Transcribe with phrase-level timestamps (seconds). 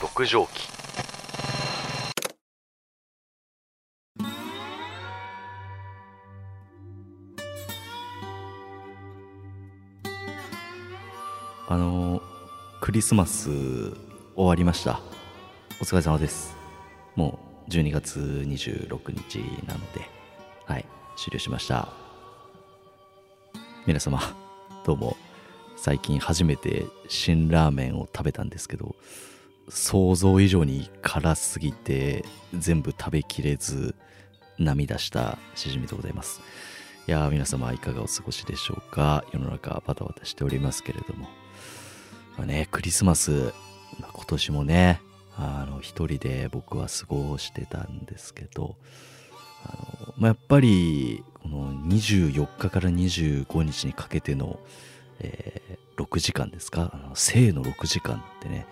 [0.00, 0.68] 六畳紀
[11.68, 12.22] あの
[12.80, 13.92] クリスマス終
[14.36, 15.00] わりました。
[15.82, 16.56] お疲れ様です。
[17.14, 17.38] も
[17.68, 19.38] う12月26日
[19.68, 20.08] なので
[20.64, 20.86] はい
[21.18, 21.88] 終了しました。
[23.86, 24.18] 皆様
[24.86, 25.18] どうも
[25.76, 28.96] 最近初めて辛ラーメンを食べたんですけど
[29.68, 32.24] 想像以上に辛すぎて
[32.56, 33.94] 全部食べきれず
[34.58, 36.40] 涙したしじみでございます。
[37.06, 39.24] いやー皆様いかがお過ごしでしょうか？
[39.32, 41.28] 世の中バタバタしておりますけれども。
[42.36, 43.52] まあね、クリスマス、
[43.98, 45.00] 今年もね、
[45.36, 48.76] あの、一人で僕は過ごしてたんですけど、
[49.64, 54.60] あの、まあ、やっぱり、この24日から25日にかけての、
[55.18, 58.66] えー6時間ですか、あの生の6時間ってね、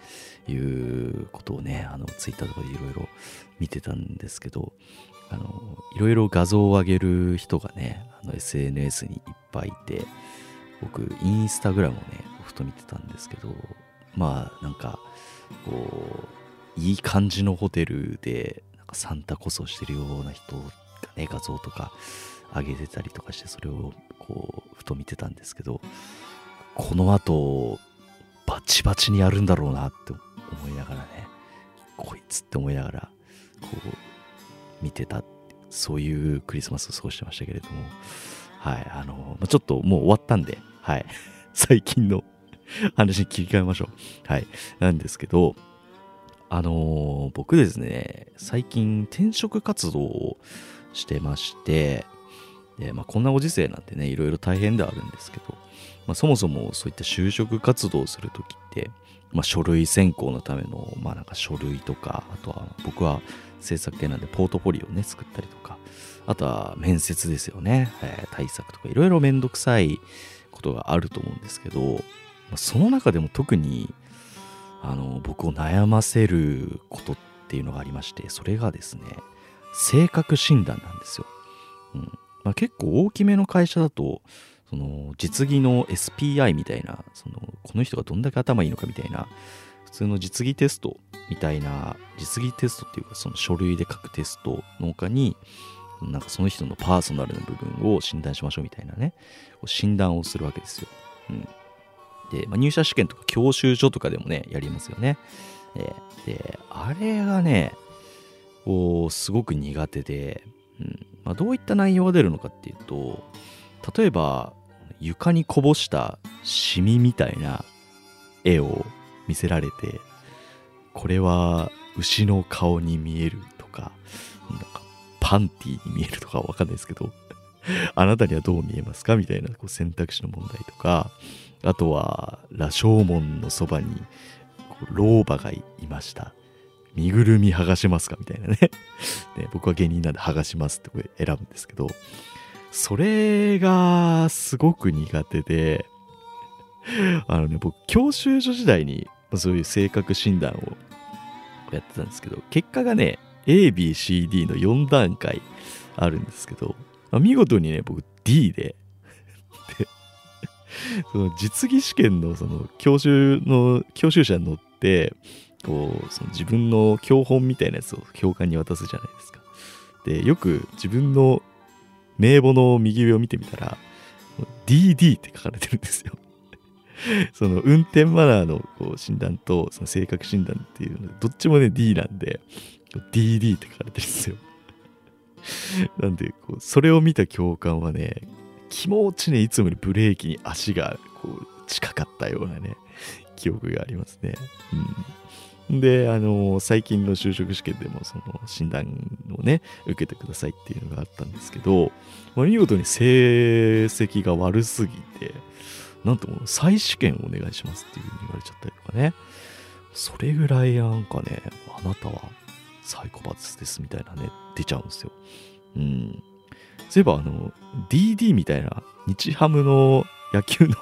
[0.52, 3.08] いうことをね、あの、ツイッターとかでいろいろ
[3.58, 4.72] 見てたんですけど、
[5.30, 10.04] あの、いろいろ画像を上げる人がね、あの SNS にいっぱいいて、
[10.80, 12.06] 僕インスタグラムをね
[12.44, 13.54] ふと見てたんですけど
[14.14, 14.98] まあなんか
[15.64, 16.28] こ
[16.76, 20.62] ういい感じのホテルでなんかサンタこそしてるような人が
[21.16, 21.92] ね画像とか
[22.54, 25.80] 上げてたりとかしてそれをこうふと見てたんですけど
[26.74, 27.78] この後
[28.48, 30.14] バチバチにやるんだろうなって
[30.62, 31.28] 思いながらね。
[31.98, 33.08] こいつって思いながら
[33.60, 35.22] こう見てた
[35.68, 37.82] そういうクリスマスを過ごしてましたけれども。
[38.58, 41.06] はい、あの、まちょっともう終わったんで、はい、
[41.52, 42.24] 最近の
[42.96, 44.32] 話に切り替えましょう。
[44.32, 44.46] はい、
[44.80, 45.54] なんですけど、
[46.50, 50.38] あの僕ですね、最近転職活動を
[50.94, 52.06] してまして、
[52.78, 55.56] でまあ、こんなご時世なんてね、いろいろ大変ではあるんですけど、
[56.08, 58.90] まあ、そもそもそういった就職活動をするときって、
[59.30, 63.20] まあ、書類選考のための、まあ、なんか書類とか、あとは僕は
[63.60, 65.76] 制作系なんでポートフォリオをね、作ったりとか、
[66.26, 70.00] あとは面接ですよね、えー対策とかいろいろめんどくさい
[70.50, 71.98] ことがあると思うんですけど、ま
[72.54, 73.92] あその中でも特に
[74.82, 77.16] あの僕を悩ませることっ
[77.48, 79.02] ていうのがありましてそれがですね
[79.74, 81.26] 性格診断なんですよ、
[81.94, 82.18] うん。
[82.44, 84.22] まあ、結構大きめの会社だと
[84.70, 89.28] その実技の SPI みたいなそのこの人がどんだけ頭いいのかみたいな
[89.86, 90.98] 普通の実技テスト
[91.30, 95.36] みたいな実技テストっていうかその書類で書くテストの他に
[96.02, 99.14] なんかその人のパーソナルな部分を診断しましょうみたいなね
[99.66, 100.88] 診断をするわけですよ、
[101.30, 101.40] うん、
[102.30, 105.18] で、まあ、入社試験とか教習所とかでもねやりますよね、
[105.74, 107.72] えーであれがね
[108.64, 110.44] こうすごく苦手で、
[110.78, 111.06] うん。
[111.24, 113.22] まあ、どういった内容が出るのかっていうと
[113.96, 114.52] 例えば
[115.00, 117.64] 床にこぼしたシミみたいな
[118.44, 118.84] 絵を
[119.26, 120.00] 見せられて
[120.94, 123.92] これは牛の顔に見えるとか
[124.50, 124.66] なんか
[125.20, 127.12] パンティーに見えるとかわかんないですけど
[127.94, 131.10] あなたにはどう見えますかみたいなこう選択肢の問題とか
[131.62, 134.02] あとは羅生門のそばに
[134.92, 136.32] 老婆がいました。
[136.94, 138.58] 身ぐるみ剥がしますかみたいなね。
[139.36, 141.88] ね僕は芸人なんで剥がしますってこれ選ぶんですけど
[142.78, 145.84] それがすごく苦手で
[147.26, 150.76] あのね僕教習所時代にそういう性格診断を
[151.72, 155.42] やってたんですけど結果がね ABCD の4段階
[155.96, 156.76] あるんですけど、
[157.18, 158.76] 見事にね僕 D で
[159.76, 159.88] で
[161.10, 165.14] その実技試験のその教習の教習車に乗って
[165.64, 169.40] こうその自分の教本みたいなやつを教官に渡すじゃないですか。
[170.04, 171.42] でよく自分の
[172.18, 173.78] 名簿の右上を見てみたら
[174.66, 176.12] DD って書かれてるんですよ。
[177.32, 182.40] その運転マナーのこう診断とその性格診断っていうのどっちもね D なんで
[183.12, 184.36] DD って書かれてるんですよ。
[185.98, 188.28] なんでこうそれを見た教官はね
[188.68, 192.76] 気持ちねいつもよりブレーキに足がこう近かったようなね
[193.36, 194.34] 記憶がありますね、
[194.72, 194.86] うん、
[195.70, 198.86] であの最近の就職試験でもその診断
[199.38, 201.92] をね受けてくださいっていうのがあったんですけど、
[202.34, 205.34] まあ見事に成績が悪すぎて
[206.04, 209.12] なんとも再試験お願いしますっていう風に言われちゃったりとかね。
[209.92, 211.42] それぐらいなんかね
[211.76, 212.22] あなたは
[212.82, 215.12] サイコパスですみたいなね出ちゃうんですよ。
[215.76, 216.22] うん。
[216.88, 217.52] そういえばあの
[217.90, 220.76] DD みたいな日ハムの野球の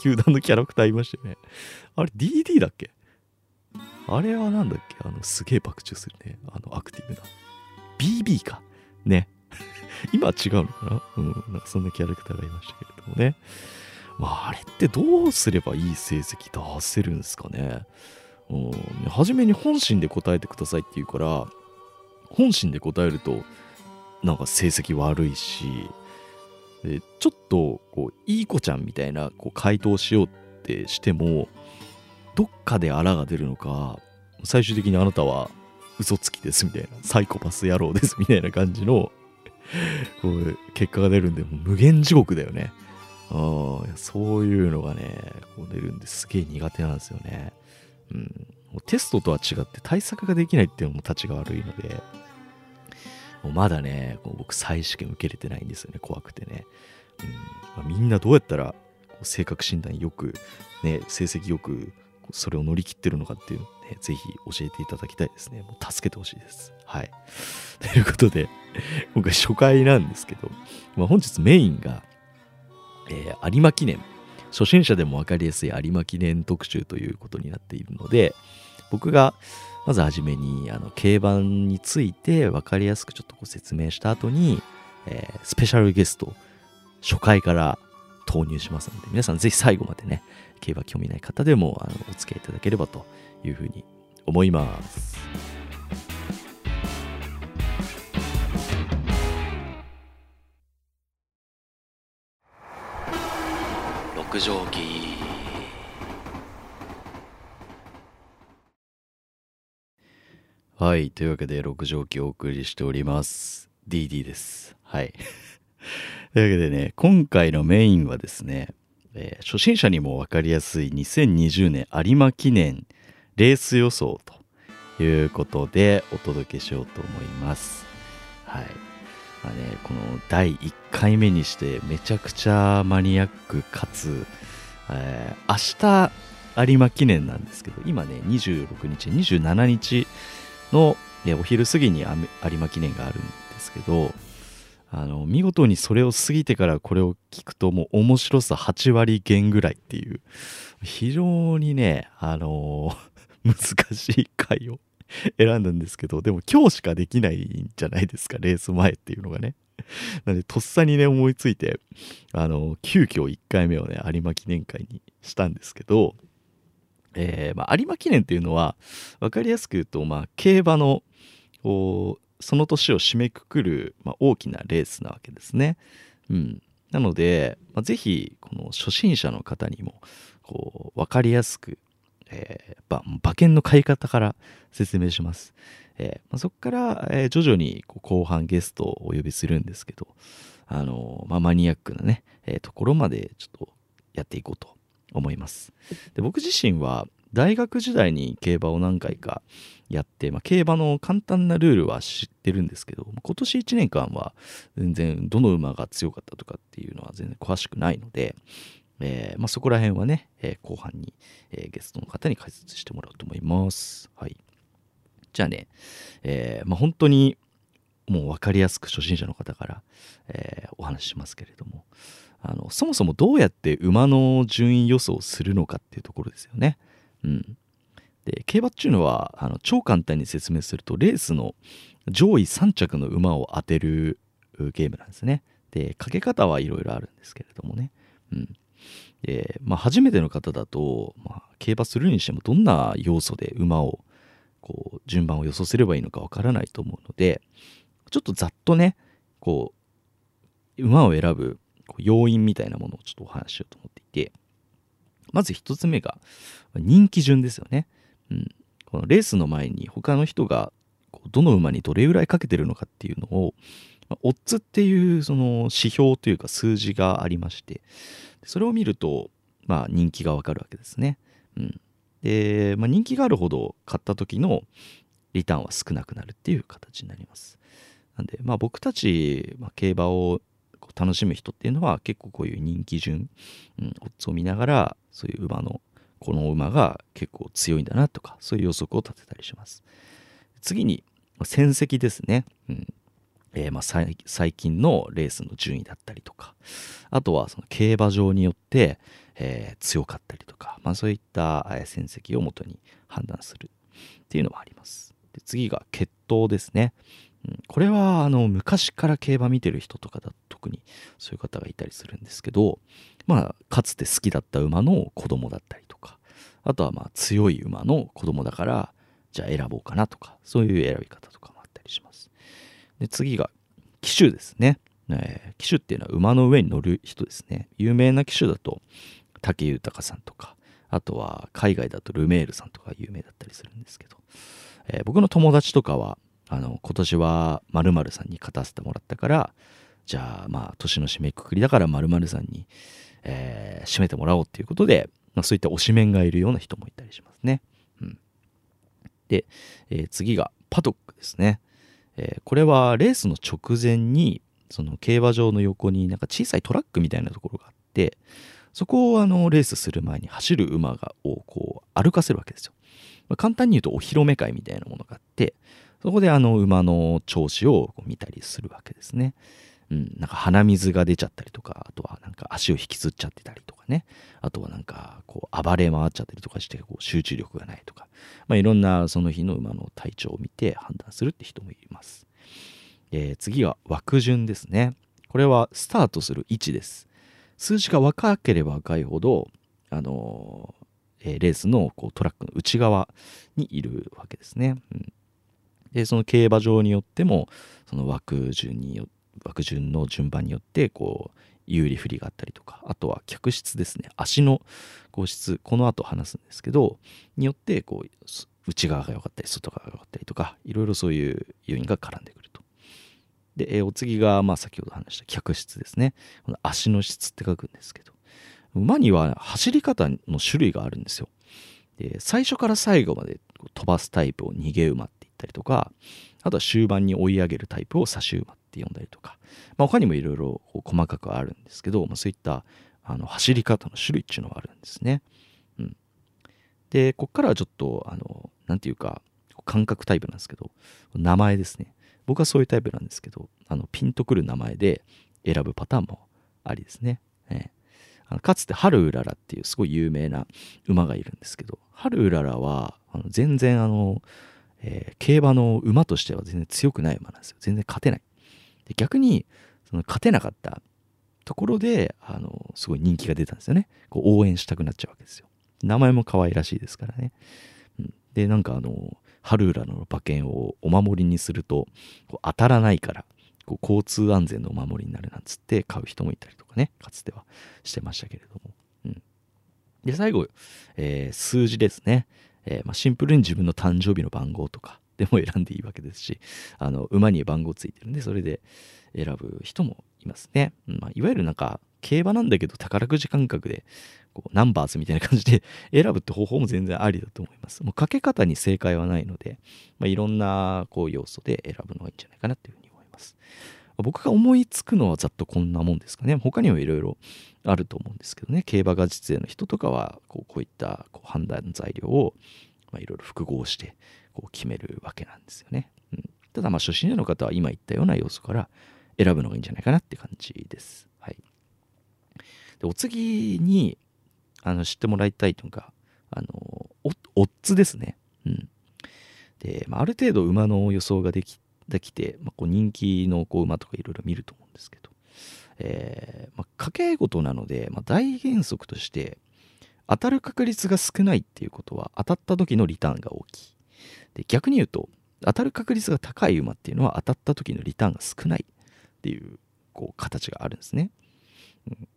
[0.00, 1.36] 球団のキャラクターいましたよね。
[1.94, 2.90] あれ DD だっけ？
[4.06, 4.96] あれはなんだっけ？
[5.04, 6.38] あのすげえ爆注するね。
[6.52, 7.20] あのアクティブな。
[7.98, 8.60] BB か。
[9.04, 9.28] ね。
[10.12, 11.02] 今は違うのかな？
[11.16, 11.26] うん。
[11.26, 13.36] なんかそんなキャラクターがいましたけれどもね。
[14.18, 17.86] まああれってどうすればいい成績出せるんですかね？
[18.50, 18.70] うん。
[19.08, 21.46] 初めに本心で答えてくださいって言うから
[22.30, 23.42] 本心で答えると
[24.22, 25.88] なんか成績悪いし
[26.82, 30.28] でちょっとこういい子ちゃんみたいなこう回答しようっ
[30.62, 31.48] てしても
[32.34, 33.98] どっかであらが出るのか
[34.44, 35.50] 最終的にあなたは
[35.98, 39.12] 嘘つきですみたいなサイコパス野郎ですみたいな感じの
[40.20, 42.72] こう結果が出るんで無限地獄だよね。
[43.30, 45.16] あそういうのがね
[45.56, 47.52] こう出るんですげえ苦手なんですよね、
[48.12, 52.00] うん、もうテストとは違って対策ができないっていうのも立ちが悪いので
[53.42, 56.66] もうまだねこう僕再試験受けれてないんですよね怖くてね、
[57.20, 57.30] うん。
[57.30, 58.74] まあ、みんなどうやったら
[59.22, 60.34] 性格診断よく、
[60.82, 61.92] ね、成績よく
[62.32, 65.62] それを乗り切ってるのかっていうのね、ぜひ教えていただきたいですね。
[65.62, 66.72] もう助けてほしいです。
[66.86, 67.10] はい。
[67.80, 68.48] ということで、
[69.14, 70.50] 今回初回なんですけど、
[70.96, 72.02] まあ、本日メインが、
[73.10, 74.00] えー、有馬記念。
[74.50, 78.34] 初心者でも分かりやすい有馬記念特集ということになっているので、
[78.90, 79.34] 僕が
[79.84, 84.62] まずはじめにあの競馬について分かりやすくちょっとご説明した後に、
[85.06, 86.34] えー、スペシャルゲスト
[87.02, 87.78] 初回から
[88.26, 90.22] 投入しますので、皆さんぜひ最後までね、
[90.64, 93.04] 競馬興味ない方でもあのお付き合いいただければと
[93.44, 93.84] いうふうに
[94.24, 95.18] 思います。
[104.16, 105.14] 六畳紀
[110.76, 111.10] はい。
[111.10, 113.70] というわけで、六畳紀をお送りしております。
[113.88, 114.76] DD です。
[114.82, 115.12] はい。
[116.32, 118.74] というわけでね、今回のメインはですね、
[119.14, 122.86] えー、初心者にも分かりやすい2020年有馬記念
[123.36, 127.84] レース予想ということでお届けしようと思います。
[128.44, 128.66] はい。
[129.42, 134.26] まあね、この第1回目にしてめちゃくちゃマニアックかつ、
[134.90, 136.10] えー、明
[136.58, 140.06] 日有馬記念なんですけど、今ね、26日、27日
[140.72, 142.06] の、ね、お昼過ぎに有
[142.56, 143.28] 馬記念があるんで
[143.58, 144.12] すけど、
[144.96, 150.20] あの見事にそれを過ぎてからこれを聞くともう面白さ8割減ぐらいっていう
[150.84, 152.96] 非常にねあの
[153.44, 154.78] 難しい回を
[155.36, 159.56] 選んだんですけどでも今日しかできないんじゃないですかレース前っていうのがね。
[160.24, 161.80] なのでとっさにね思いついて
[162.32, 166.14] あの急遽1回目をね有馬記念会にしたんですけど
[167.16, 168.76] えーまあ、有馬記念っていうのは
[169.20, 171.02] 分かりやすく言うと、まあ、競馬の
[171.62, 175.78] こうその年を締めくくる、まあ、大きなレースなわけですね。
[176.28, 180.02] うん、なので、まあ、ぜひこの初心者の方にも
[180.42, 181.78] こう分かりやすく、
[182.30, 184.36] えー、馬券の買い方から
[184.72, 185.54] 説明します。
[185.96, 190.08] えーまあ、そこから、えー、徐々にこう後半ゲストをお呼びするんですけど、
[190.66, 193.72] あのまあ、マニアックなね、えー、ところまでちょっと
[194.12, 194.76] やっていこうと
[195.14, 195.72] 思います。
[196.14, 199.42] で僕自身は大学時代に競馬を何回か
[199.90, 204.34] やって、まあ、競馬の簡単なルールは知ってるんですけど今年1年間は
[204.76, 208.34] 全然どの馬が強かったとかっていうのは全然詳しくないので、
[209.00, 211.12] えー、まあ、そこら辺はね、えー、後半に、
[211.50, 214.10] えー、ゲストの方に解説してもらおうと思います。
[214.16, 214.36] はい、
[215.32, 215.66] じゃあね、
[216.22, 217.36] えまあ、本当に
[218.08, 219.82] もう分かりやすく初心者の方から、
[220.28, 221.84] えお話ししますけれども
[222.40, 226.76] あのそもそもどうやって馬の順位予想をするのかっていうところですよね。
[227.24, 227.56] うん。
[228.24, 231.54] で、競馬っていうのは、あの超簡単に説明すると、レースの
[232.08, 234.18] 上位3着の馬を当てる
[234.58, 235.42] ゲームなんですね。
[235.70, 237.90] で、かけ方はいろいろあるんですけれどもね。
[238.32, 238.56] うん。
[239.22, 244.04] で、まあ、初めての方だと、まあ、競馬するにしてもどんな要素で馬を、
[244.60, 247.40] こう、順番を予想すればいいのかわからないと思うので、
[248.10, 248.96] ちょっとざっとね、
[249.40, 249.74] こ
[250.78, 251.58] う、馬を選ぶ
[251.98, 254.32] 要因みたいなものをちょっとお話ししようと思っていて、
[255.34, 256.16] まず1つ目が
[256.74, 257.86] 人気順ですよね。
[258.30, 258.48] うん、
[258.86, 260.72] このレースの前に他の人が
[261.30, 263.54] どの馬にどれぐらいかけてるのかっていうのを、
[264.22, 267.80] オッズっていうその指標というか数字がありまして
[268.44, 269.30] それを見ると、
[269.66, 271.16] まあ、人気がわかるわけですね。
[271.56, 271.80] うん、
[272.22, 274.62] で、まあ、人気があるほど買った時の
[275.32, 277.58] リターンは少なくなるっていう形になります。
[278.16, 280.40] なんで、まあ、僕たち、まあ、競馬を
[280.94, 283.28] 楽しむ人っていうのは結構こういう人気順、
[283.80, 285.80] うん、オッズを見ながらそういう馬の
[286.20, 289.82] この馬が結構強いんだなとかそういう予測を立てたりします。
[290.62, 291.04] 次に
[291.44, 292.86] 戦績ですね、うん。
[293.56, 296.54] えー、ま最近のレースの順位だったりとか
[297.10, 298.98] あとはその競馬場によって、
[299.36, 303.70] えー、強かったりとか、まあ、そういった戦績をもとに判断する
[304.24, 305.14] っていうのもあります。
[305.32, 306.94] で次が血統ですね、
[307.46, 310.80] うん、これはあの昔から競馬見てる人とかだと特に
[311.18, 312.78] そういう方がいたりするんですけど
[313.26, 316.18] まあかつて好きだった馬の子供だったりとか
[316.62, 318.92] あとはまあ強い馬の子供だから
[319.32, 322.30] じゃあ選ぼうかなとかそういう選び方とかもあったりします。
[322.98, 323.50] で次が
[324.00, 324.78] 騎手ですね、
[325.10, 327.68] えー、騎手っていうのは馬の上に乗る人ですね。
[327.76, 328.80] 有名な騎手だと
[329.42, 330.56] 武豊さんとか
[330.88, 334.16] あとは海外だとルメールさんとか有名だったりするんですけど、
[334.88, 336.16] えー、僕の友達とかは
[336.54, 339.54] あの今年は〇〇さんに勝たせてもらったから
[340.06, 342.66] じゃあまあ年の締めくくりだから〇〇さんに、
[343.22, 347.60] えー、締めてもらおうっていうことで、まあ、そういった推しメンがいるような人もいたりしますね。
[348.00, 348.18] うん、
[349.28, 349.44] で、
[349.90, 351.60] えー、次がパドックですね、
[352.16, 358.18] えー、これはレースの直前にその競馬場の横になんか小さいトラックみたいなところがあって
[358.72, 362.72] そこをあのレースする前に走る馬がをこう歩かせるわけですよ。
[363.28, 365.54] まあ、簡単に言うとお披露目会みたいなものがあって
[366.04, 369.32] そこであの馬の調子を見たりするわけですね。
[369.90, 374.04] うん、なんか鼻水が出ちゃったりとかあとはなんか足を引きずっちゃってたりとかね。
[374.42, 378.06] あとはなんかこう暴れ回っちゃったりとかしてこう集中力がないとか、
[378.48, 382.26] まあ、いろんなその日の馬の体調を見て判断するって人もいます、
[383.10, 384.94] えー、次は枠順ですね。
[385.28, 387.08] これはスタートする位置です。
[387.56, 389.48] 数字が若ければ若いほど
[389.88, 393.08] あのー、えー、レースのこうトラックの内側
[393.56, 395.12] にいるわけですね、うん、
[395.94, 397.48] でその競馬場によっても
[397.88, 399.08] その枠順によ
[399.44, 404.10] 枠順の順番によってこう有利不利があったりとかあとは客室ですね。
[404.16, 404.60] 足の
[405.10, 406.98] 個室この後話すんですけど
[407.36, 408.26] によってこう
[408.66, 412.62] 内側が良かったり外側が良かったりとかいろいろそういう要因が絡んでくると。
[413.56, 416.14] で、えお次がまあ先ほど話した客室ですね。
[416.44, 418.12] この足の質って書くんですけど
[418.74, 421.28] 馬には走り方の種類があるんですよ。
[421.96, 423.40] で最初から最後まで
[423.74, 425.92] 飛ばすタイプを逃げ馬ってったりとか
[426.42, 429.38] あとは終盤に追い上げるタイプを差し馬って呼んだりとか、
[429.76, 432.64] まあ、他にもいろいろ細かくあるんですけど、まあ、そういった
[433.04, 435.20] あの走り方の種類っていうのはあるんですね。
[435.78, 435.96] うん、
[436.90, 439.20] でこっからはちょっとあのなんていうか
[439.66, 440.70] 感覚タイプなんですけど
[441.14, 441.94] 名前ですね
[442.26, 445.02] 僕はそういうタイプなんですけどあのピンとくる名前で
[445.44, 446.20] 選ぶパターンも
[446.64, 447.20] ありですね。
[447.50, 447.70] え
[448.26, 450.46] あのかつてハルウララっていうすごい有名な
[450.86, 454.20] 馬がいるんですけどハルウララはあの全然あの、
[454.86, 457.56] えー、競馬の馬としては全然強くない馬なんですよ。
[457.60, 458.22] 全然勝てない。
[458.84, 459.46] で逆に
[459.88, 460.82] その勝てなかった
[461.46, 463.88] ところであのすごい人気が出たんですよね。
[464.10, 465.46] こう応援したくなっちゃうわけですよ。
[465.82, 467.32] 名前も可愛らしいですからね、
[467.98, 471.86] うん、でなんかあの春浦の馬券をお守りにすると
[472.28, 473.24] こう当たらないから
[473.66, 477.44] こう交通安全のお守りになるなんつって買う人もいたりとかねかつては
[477.82, 478.74] してましたけれども、
[479.06, 479.22] うん、
[480.04, 480.46] で最後、
[480.96, 482.26] えー、数字ですね、
[482.66, 486.40] えーまあ、シンプルに自分の誕生日の番号とか でも選んでいいわけですし
[486.78, 488.60] あの馬に番号ついてるんでそれで
[489.14, 493.84] 選ぶ人もいますね、まあ、いわゆるなんか競馬なんだけど宝くじ感覚で
[494.34, 497.82] こうナンバーズみたいな感じで 選ぶって方法も全然ありだと思います。
[497.82, 499.58] もうかけ方に正解はないので、
[499.98, 503.36] まあ、いろんなこう要素で選ぶのがいいんじゃないかなというふうに思います。
[503.98, 507.16] 僕が思いつくのはざっとこんなもんですかね他にもいろいろ
[507.64, 512.34] あると思うんですけどね競馬が実演の人とかはこうこういったこう判断材料を
[512.98, 513.96] いろいろ複合して
[514.32, 515.90] こう決めるわけなんですよね。
[516.12, 518.68] うん、ただまあ初心者の方は今言ったような要素から
[519.16, 521.08] 選ぶのがいいんじゃないかなって感じです。
[521.20, 521.36] はい、
[522.80, 523.96] でお次に
[524.62, 525.92] あの知ってもらいたいのが
[526.30, 526.48] あの
[527.36, 528.16] オッズですね。
[528.46, 528.68] うん、
[529.60, 535.10] で、まあ、ある程度馬の予想ができできて、まあ、こう人気のこう馬とかいろいろ見ると思うんですけど、
[535.78, 539.38] えーまあ、掛け事なので、まあ、大原則として
[540.06, 543.76] 当たる確率が少ないっていうことは当たった時のリターンが大きい。
[544.34, 545.08] で逆に言うと
[545.40, 549.58] 当たる確率が高い馬っていうのは当たった時のリターンが少ないっていう
[549.92, 551.10] こう形があるんですね。
[551.88, 552.08] うん、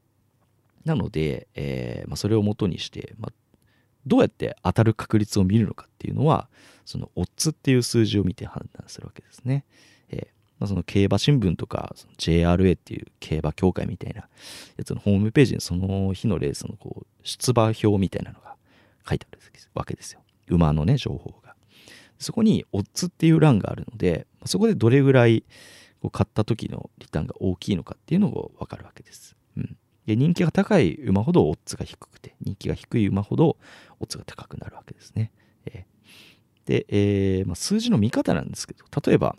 [0.85, 3.33] なので、えーまあ、それをもとにして、まあ、
[4.07, 6.49] どうやって当たる確率を見るのかっていうのは
[6.85, 9.65] そのオッズっていう数字を見て判断するわけですね。
[10.09, 10.27] えー
[10.59, 14.27] まあ、その競馬新聞とかその JRA っていう競馬協会みたいな
[14.77, 18.55] やつのホームページにその日のレースのこう出馬表みたいなのが
[19.07, 19.41] 書いてある
[19.73, 20.21] わけですよ。
[20.47, 21.55] 馬のね情報が。
[22.19, 25.43] そこにオッズっていう欄があるのでそこでどれぐらい
[26.01, 29.35] こう買った時のリターンが大きいのかっていうのが分かるわけです。
[29.55, 29.77] うん、
[30.15, 33.57] 人気が高い馬ほどオッズが低くて人気が低い馬ほど
[33.99, 35.31] オッズが高くなるわけですね。
[35.65, 39.35] えー、で、えー、まあ、数字の見方なんですけど例えば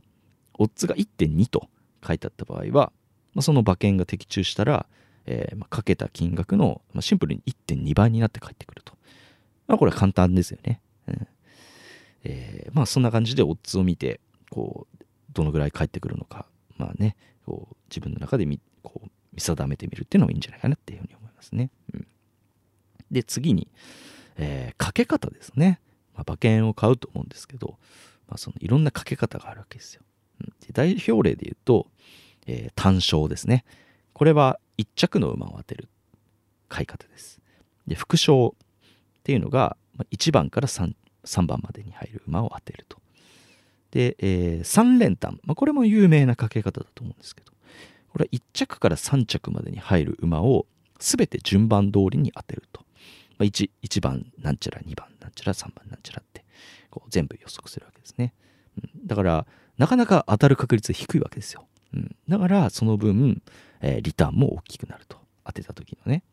[0.58, 1.68] オッズが1.2と
[2.06, 2.92] 書いてあった場合は、
[3.34, 4.87] まあ、その馬券が的中したら、
[5.26, 8.94] えー、まあ、かけた金額の、まシンプルに1.2倍になって返ってくると。
[9.66, 10.80] まあ、これは簡単ですよね。
[11.06, 11.28] うん
[12.25, 14.20] え、まあそんな感じでオッズを見て
[14.50, 16.46] こうどのぐらい返ってくるのか
[16.76, 19.08] まあねこう自分の中で見こう
[19.38, 21.71] 見定めてみるっていうのもいいんじゃないかなっていうふうに思いますね。
[21.95, 22.07] うん、
[23.12, 23.68] で次に、
[24.37, 25.80] えーかけ方ですね、
[26.14, 27.78] まあ、馬券を買うと思うんですけど、
[28.26, 30.02] まあ、そのいろんなかけ方があるわけですよ。
[30.40, 31.87] うんで代表例で言うと、
[32.47, 33.64] えー単勝ですね。
[34.12, 35.88] これは1着の馬を当てる
[36.68, 37.40] 買い方です。
[37.87, 39.76] で副賞っていうのが
[40.11, 42.99] 1番から 3, 3番までに入る馬を当てると。
[43.92, 47.52] で、え3連単、まあ、これも有名なかけ方だと思うんですけど
[48.18, 50.66] これは1着から3着までに入る馬を
[50.98, 52.82] 全て順番通りに当てると。
[53.38, 56.44] まあ、1, 1番なんちゃら2番なんちゃら3番なんちゃらって
[56.90, 58.34] こう全部予測するわけですね。
[58.82, 59.46] うん、だから
[59.76, 61.68] なかなか当たる確率低いわけですよ。
[61.94, 63.40] うん、だからその分、
[63.80, 66.25] えーリターンも大きくなると当てた時のね。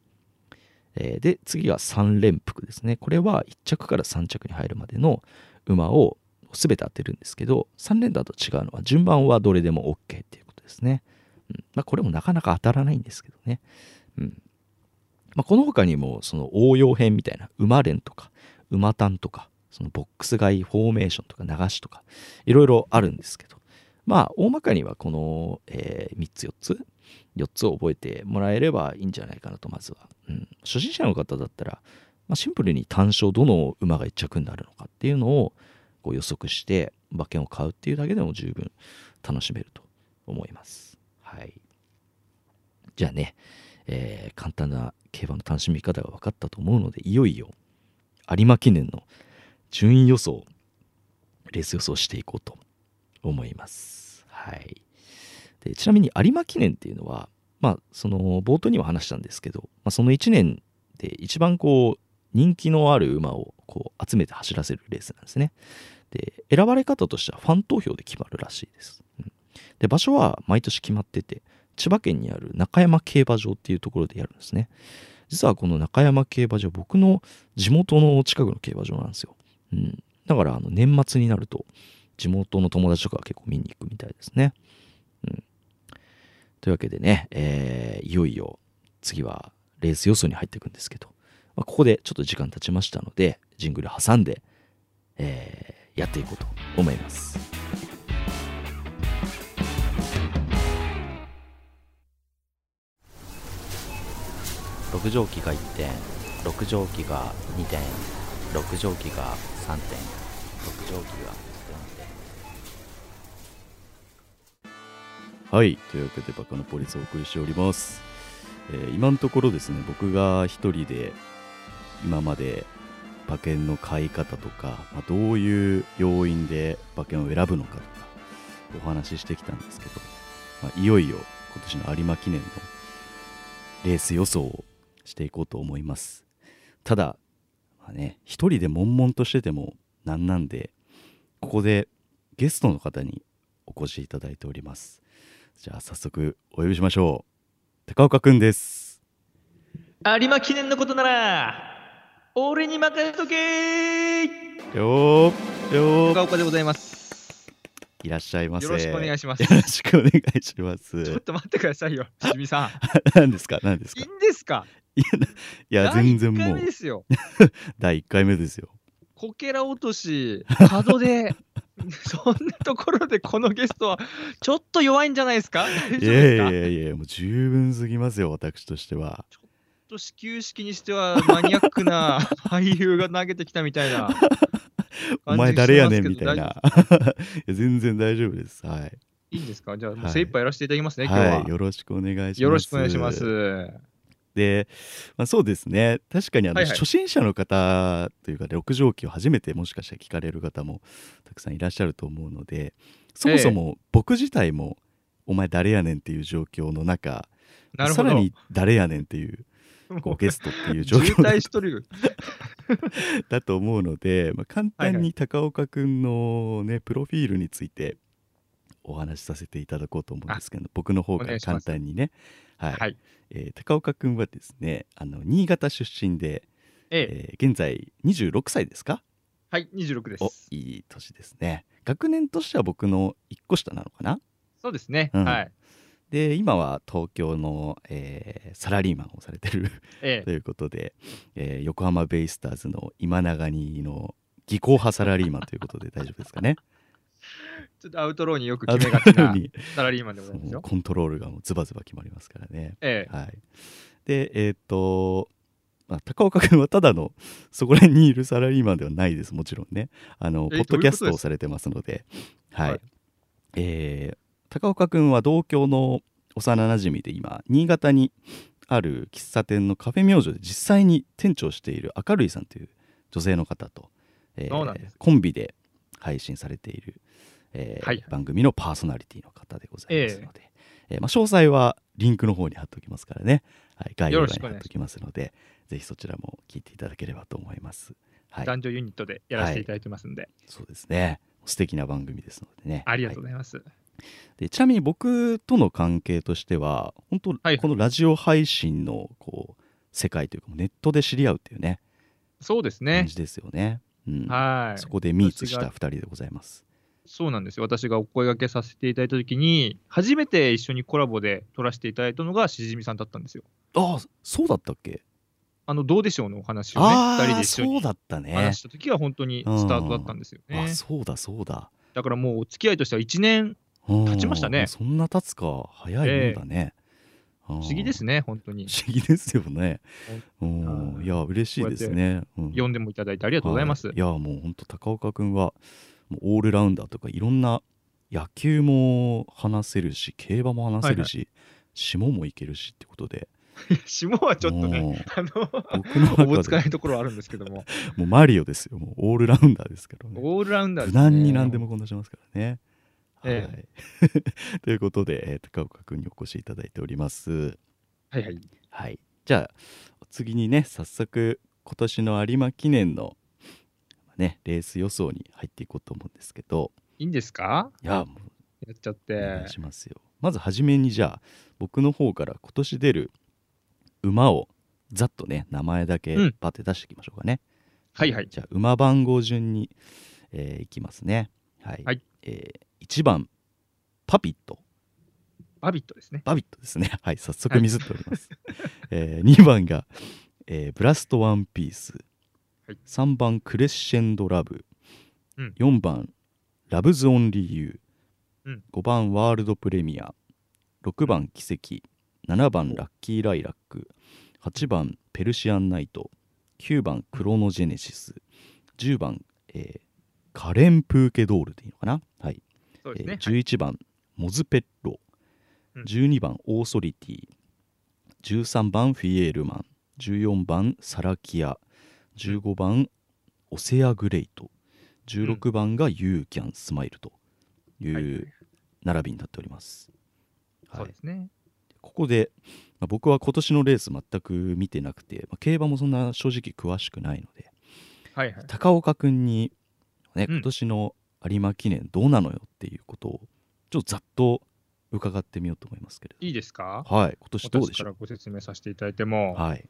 [0.95, 5.21] えーで次は3連複ですねこれは1着から3着に入るまでの
[5.67, 6.17] 馬を
[6.53, 11.03] 全て当てるんですけど3連だと違うのは順番はどれでも OK っていうことですね、
[11.73, 13.59] まあ、これもなかなか当たらないんですけどね、
[14.17, 14.41] うん。
[15.35, 18.31] まあ、この他にもその応用編みたいな馬連とか
[18.71, 22.03] 馬単とかそのボックス買いフォーメーションとか流しとか
[22.45, 23.55] いろいろあるんですけど。
[24.05, 26.85] まあ大まかにはこの、え3つ4つ
[27.37, 29.97] 4つを覚えてもらえればいいんじゃないかなとまずは、
[30.29, 31.79] うん、初心者の方だったら、
[32.27, 35.53] まあ、シンプルに単勝どの馬が1着になるのかっていうのを
[36.01, 38.71] こう予測して馬券を買うっていうだけでも十分
[39.27, 39.81] 楽しめると
[40.27, 40.94] 思います。
[41.25, 41.53] はい。
[42.95, 43.35] じゃあね、
[43.87, 47.49] えー簡単な競馬の楽しみ方が分かったと思うのでいよいよ
[48.29, 49.03] 有馬記念の
[49.71, 50.43] 順位予想
[51.51, 52.57] レース予想していこうと
[53.23, 54.25] 思います。
[54.27, 54.81] はい。
[55.61, 57.29] でちなみに有馬記念っていうのは
[57.61, 60.61] まあその冒頭には話したんですけど、まあ、その1年
[60.97, 61.99] で一番こう
[62.33, 65.51] 人気のある馬をこう集めて走らせるレースなんですね。
[66.11, 69.31] で選ばれ方としてはファン投票で決まるらしいです、うん。
[69.79, 71.41] で場所は毎年決まってて
[71.75, 74.69] 千葉県にある中山競馬場っていうところでやるんですね。
[75.29, 77.21] 実はこの中山競馬場僕の
[77.55, 79.35] 地元の近くの競馬場なんですよ、
[79.73, 81.65] うん、だからあの年末になると
[82.15, 84.53] 地元の友達とかは結構見に行くみたいですね、
[85.27, 85.43] うん、
[86.61, 88.59] というわけでね、えーいよいよ
[89.01, 89.51] 次は
[89.81, 91.07] レース予想に入っていくんですけど、
[91.55, 94.43] まあ、ここでちょっと時間経ちましたのでジングル挟んで、
[95.17, 96.45] えーやっていこうと
[96.77, 97.64] 思います。
[104.95, 105.89] 6畳機が1点
[106.45, 107.81] 6畳機が2点
[108.53, 109.35] 6畳機が
[109.67, 111.35] 3点6畳機が4
[115.51, 115.57] 点。
[115.57, 118.01] はいというわけでバカのポリスをお送りしております、
[118.71, 121.11] えー今のところですね僕が一人で
[122.05, 122.65] 今まで
[123.27, 127.85] 馬券の買い方とか、まあ、どういう要因で馬券を選ぶのかとか
[128.77, 129.99] お話ししてきたんですけど、
[130.63, 131.17] まあ、いよいよ
[131.53, 132.47] 今年の有馬記念の
[133.83, 134.63] レース予想を
[135.05, 136.25] していこうと思います。
[136.83, 137.15] ただ、
[137.81, 140.71] まあね、一人で悶々としててもなんなんで
[141.39, 141.87] ここで
[142.37, 143.23] ゲストの方に
[143.65, 145.01] お越しいただいております。
[145.61, 147.23] じゃあ早速お呼びしましょ
[147.87, 147.93] う。
[147.93, 149.01] 高岡くんです。
[150.05, 151.55] 有馬記念のことなら
[152.35, 154.25] 俺に任せとけ。
[154.25, 156.13] よーよー。
[156.13, 157.47] 高岡でございます。
[158.03, 158.67] いらっしゃいませ。
[158.67, 159.41] よろしくお願いします。
[159.43, 161.03] よろしくお願いします。
[161.03, 162.69] ちょっと待ってくださいよしじみさ
[163.15, 164.01] 何ですか何ですか？
[164.01, 164.65] んいいんですか？
[164.95, 165.01] い
[165.71, 166.59] やいや全然第一回もう。
[166.59, 167.05] 目ですよ。
[167.79, 168.69] 第1回目ですよ。
[169.15, 171.35] こけら落とし角で。
[172.07, 173.99] そんなところでこのゲストは
[174.41, 175.67] ちょっと弱いんじゃないですか？
[175.69, 179.25] いやいやいやもう十分すぎますよ私としては。
[179.29, 179.49] ちょっ
[179.89, 184.09] と始球式にしてはマニアックな 俳優が投げてきたみたいな
[185.25, 186.33] お前誰やねんみたいな。
[186.33, 186.37] い
[187.45, 188.65] や全然大丈夫です。
[188.65, 188.97] はい。
[189.31, 189.77] いいんですか？
[189.77, 192.41] じゃあもはいう精一杯やらせていただきますね、今日は、はいよろしくお願いします。
[192.43, 193.94] よろしくお願いします
[194.35, 194.67] で、
[195.17, 195.99] まあ、そうですね。
[196.11, 196.77] 確かにあの、はいはい。
[196.77, 200.81] 初心者の方というか六畳機を初めてもしかしたら聞かれる方も
[201.23, 202.73] たくさんいらっしゃると思うので
[203.15, 204.77] そもそも僕自体も
[205.25, 207.27] お前誰やねんっていう状況の中
[207.93, 209.45] さらに誰やねんっていう
[210.01, 211.23] こう ゲストっていう状渋況
[213.29, 217.97] だと思うので、まあ、簡単に高岡くんのねプロフィールについて
[218.87, 222.11] お話しさせていただこうと思うんですけど僕の方から簡単にね
[222.57, 222.97] はい、はい。
[223.31, 226.43] えー高岡くんはですねあの新潟出身で、
[226.91, 227.07] ええ。
[227.31, 229.01] えー現在26歳ですか？
[229.49, 231.65] はい26でおすいい年ですね。
[231.83, 234.19] 学年としては僕の1個下なのかな？
[234.61, 235.23] そうですね、うん。
[235.25, 235.51] はい。
[236.11, 239.69] で今は東京の、えーサラリーマンをされてる
[240.01, 240.93] え ということで、
[241.35, 246.55] えー横浜ベイスターズの今永にの技巧派サラリーマンということで大丈夫ですかね？
[246.59, 246.74] え
[247.79, 249.51] ちょっとアウトローによく決めがちなに。
[249.75, 250.61] サラリーマンでございますよ。
[250.61, 252.77] コントロールがもうズバズバ決まりますからね。
[252.81, 253.15] ええ。
[253.15, 253.37] はい。
[254.05, 255.29] でえっ、と
[255.87, 257.11] まあ、高岡君はただの
[257.51, 259.89] そこら辺にいるサラリーマンではないですもちろんね。
[260.17, 262.05] あのえポッドキャストをされてますので。
[262.51, 262.81] はい、はい。
[263.55, 265.99] えー高岡君は同郷の
[266.35, 268.13] 幼なじみで今新潟に
[268.67, 272.69] ある喫茶店のカフェ明星で実際に店長をしている明るいさんという
[273.11, 273.89] 女性の方と、
[274.37, 275.55] えーコンビで
[276.05, 277.01] 配信されている、
[277.53, 278.05] えーはい。
[278.09, 280.51] 番組のパーソナリティの方でございますので、
[280.89, 283.41] えーまあ、詳細はリンクの方に貼っておきますからね、
[283.75, 285.33] はい、概要欄に貼っておきますので
[285.67, 287.93] ぜひそちらも聞いていただければと思います。
[288.29, 291.19] はい、男女ユニットでやらせていただいてますんで、そうですね。
[291.45, 292.83] 素敵な番組ですのでね。
[292.85, 293.63] ありがとうはいございます。
[294.37, 297.57] でちなみに僕との関係としては本当、はい。
[297.57, 301.79] このラジオ配信のこう世界というかネットで知り合うっていうね。
[302.41, 302.99] そうですね。
[302.99, 303.81] 感じですよね。
[304.07, 304.79] うんはい。
[304.79, 306.65] そこでミーツした私が2人でございます。
[307.05, 307.63] そうなんですよ。
[307.63, 313.43] 私がお声掛けさせていただいたときに、初めて一緒にコラボで撮らせていただいたのがしじみさんだったんですよ。
[313.75, 315.03] ああそうだったっけ？
[315.67, 318.59] あの、どうでしょうのお話をね、ああ二人で一緒にそうだったね話。
[318.59, 320.67] したときは本当にスタートだったんですよねあ。
[320.67, 321.71] そうだそうだ。
[321.93, 326.73] だからもうお付き合いとしては1年、経経ちましたねそんな経つか早いもんだね。
[326.74, 326.74] 不
[327.47, 328.67] 不思議ですね、本当に。
[328.67, 329.79] 不思議ですよね。
[330.41, 330.95] うん。
[330.95, 331.05] はい。
[331.05, 332.23] いや嬉しいですね。
[332.37, 332.71] うん。
[332.73, 333.87] でもいただいてありがとうございます。
[333.87, 333.95] はい。
[333.95, 335.53] いやもう本当高岡君は
[336.09, 337.61] もうオールラウンダーとかいろんな
[338.11, 341.27] 野球も話せるし競馬も話せるし、
[341.73, 343.27] 下もいけるしってことで。
[343.85, 347.63] 下はちょっとね、あの、僕のおぼつかないところはあるんですけども、
[347.95, 348.77] もうマリオですよ。
[348.77, 350.19] もうオールラウンダーですからね。
[350.21, 350.91] オールラウンダーね。
[350.93, 352.59] 難に何でもこんなしますからね。
[353.23, 353.67] えはい、
[354.61, 357.57] ということで、えー高岡君にお越しいただいております。
[358.09, 358.39] はいはい。
[358.69, 363.17] はい、じゃあ次にね早速今年の有馬記念の、
[364.17, 367.71] ね、レース予想に入っていこうと思うんですけどいいんですか？
[367.81, 368.17] いやもう
[368.67, 369.49] やっちゃっお願てい。
[369.49, 370.01] しますよ。
[370.21, 371.21] まずはじめにじゃあ
[371.59, 373.11] 僕の方から今年出る
[374.03, 374.47] 馬を
[374.91, 377.39] ざっとね名前だけうんパッて出していきましょうかね。
[377.93, 378.27] はいはい。
[378.29, 379.69] じゃあ馬番号順に、
[380.31, 381.31] えーいきますね。
[381.61, 381.83] はい。
[381.83, 383.29] はいえ1番
[384.07, 384.59] パピット。
[385.61, 386.21] バビットですね。
[386.25, 386.91] バビットですね。
[387.01, 388.29] はい、早速ミスっております。
[388.91, 389.87] え2番が、
[390.45, 391.93] えーブラストワンピース。
[392.67, 394.63] はい3番クレッシェンドラブ。
[395.37, 396.13] うん4番
[396.69, 398.49] ラブズオンリーユー。
[398.49, 400.13] うん5番ワールドプレミア。
[400.83, 401.81] 6番奇跡。
[402.27, 403.89] 7番ラッキーライラック。
[404.41, 406.11] 8番ペルシアンナイト。
[406.59, 408.21] 9番クロノジェネシス。
[408.77, 409.85] 10番、えー
[410.37, 412.43] カレンプーケドールでいいのかなはい。
[412.85, 413.13] そうですね。
[413.13, 413.79] えー11番、
[414.15, 414.99] モズペッロ。
[415.75, 415.83] うん。
[415.85, 417.27] 12番オーソリティ。
[418.21, 419.65] 13番フィエールマン。
[419.99, 421.57] 14番サラキア。
[422.15, 422.87] 15番
[423.49, 424.51] オセアグレイト。
[425.07, 427.11] 16番がユーキャンスマイルと
[427.79, 428.13] いはいはい。
[428.13, 428.27] う
[428.83, 429.89] 並びになっております、
[430.69, 430.77] はい。
[430.77, 431.29] そうですね。
[431.81, 432.29] ここで、
[432.79, 437.51] まあ僕は今年のレース全く見てなくて、まあ競馬もそんな正直詳しくないので
[438.13, 438.45] はいはい。
[438.45, 439.51] 高岡君に、
[440.13, 440.35] ね、うん。
[440.35, 443.21] 今年の有馬記念どうなのよっていうことを
[443.69, 444.41] ちょっとざっと
[444.91, 446.85] 伺ってみようと思いますけれいいですか？
[446.89, 447.17] どはい。
[447.19, 449.65] 今年どうでしょ私からご説明させていただいても、うはい。